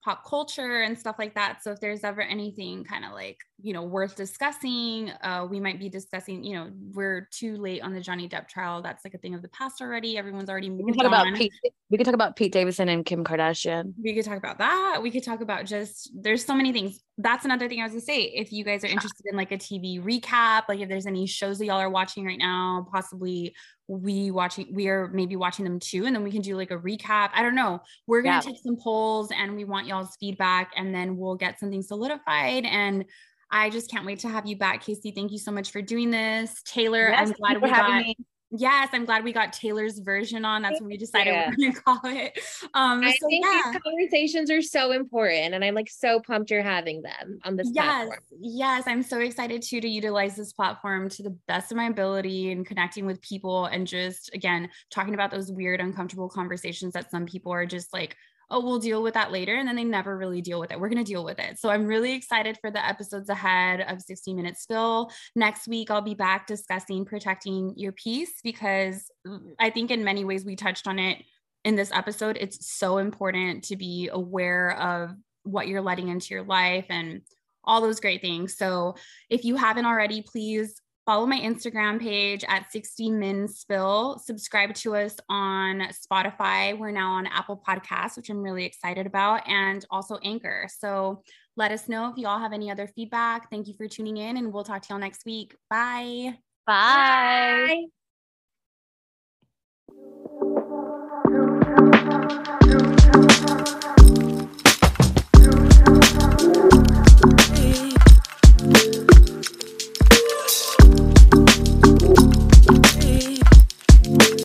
[0.07, 1.61] pop culture and stuff like that.
[1.61, 5.79] So if there's ever anything kind of like, you know, worth discussing, uh, we might
[5.79, 8.81] be discussing, you know, we're too late on the Johnny Depp trial.
[8.81, 10.17] That's like a thing of the past already.
[10.17, 11.27] Everyone's already moved we can talk on.
[11.27, 11.51] About Pete,
[11.89, 13.95] we could talk about Pete Davidson and Kim Kardashian.
[14.01, 14.99] We could talk about that.
[15.01, 17.01] We could talk about just, there's so many things.
[17.17, 18.21] That's another thing I was gonna say.
[18.33, 21.57] If you guys are interested in like a TV recap, like if there's any shows
[21.57, 23.53] that y'all are watching right now, possibly
[23.87, 26.77] we watching we are maybe watching them too and then we can do like a
[26.77, 28.53] recap i don't know we're going to yeah.
[28.53, 33.05] take some polls and we want y'all's feedback and then we'll get something solidified and
[33.49, 36.11] i just can't wait to have you back KC thank you so much for doing
[36.11, 38.15] this taylor yes, i'm glad we got me.
[38.51, 40.61] Yes, I'm glad we got Taylor's version on.
[40.61, 41.51] That's what we decided yeah.
[41.57, 42.39] we are gonna call it.
[42.73, 43.71] Um, I so think yeah.
[43.71, 47.69] these conversations are so important, and I'm like so pumped you're having them on this
[47.73, 48.19] yes, platform.
[48.39, 52.51] Yes, I'm so excited too to utilize this platform to the best of my ability
[52.53, 57.25] and connecting with people and just again talking about those weird, uncomfortable conversations that some
[57.25, 58.15] people are just like
[58.49, 59.55] oh, we'll deal with that later.
[59.55, 60.79] And then they never really deal with it.
[60.79, 61.59] We're going to deal with it.
[61.59, 65.11] So I'm really excited for the episodes ahead of 60 Minutes Spill.
[65.35, 69.11] Next week, I'll be back discussing protecting your peace because
[69.59, 71.23] I think in many ways we touched on it
[71.65, 76.43] in this episode, it's so important to be aware of what you're letting into your
[76.43, 77.21] life and
[77.63, 78.55] all those great things.
[78.57, 78.95] So
[79.29, 84.19] if you haven't already, please follow my Instagram page at 60 Min Spill.
[84.19, 86.77] Subscribe to us on Spotify.
[86.77, 90.67] We're now on Apple Podcasts, which I'm really excited about, and also Anchor.
[90.69, 91.23] So
[91.55, 93.49] let us know if you all have any other feedback.
[93.49, 95.55] Thank you for tuning in, and we'll talk to y'all next week.
[95.69, 96.37] Bye.
[96.67, 97.85] Bye.
[103.79, 103.93] Bye.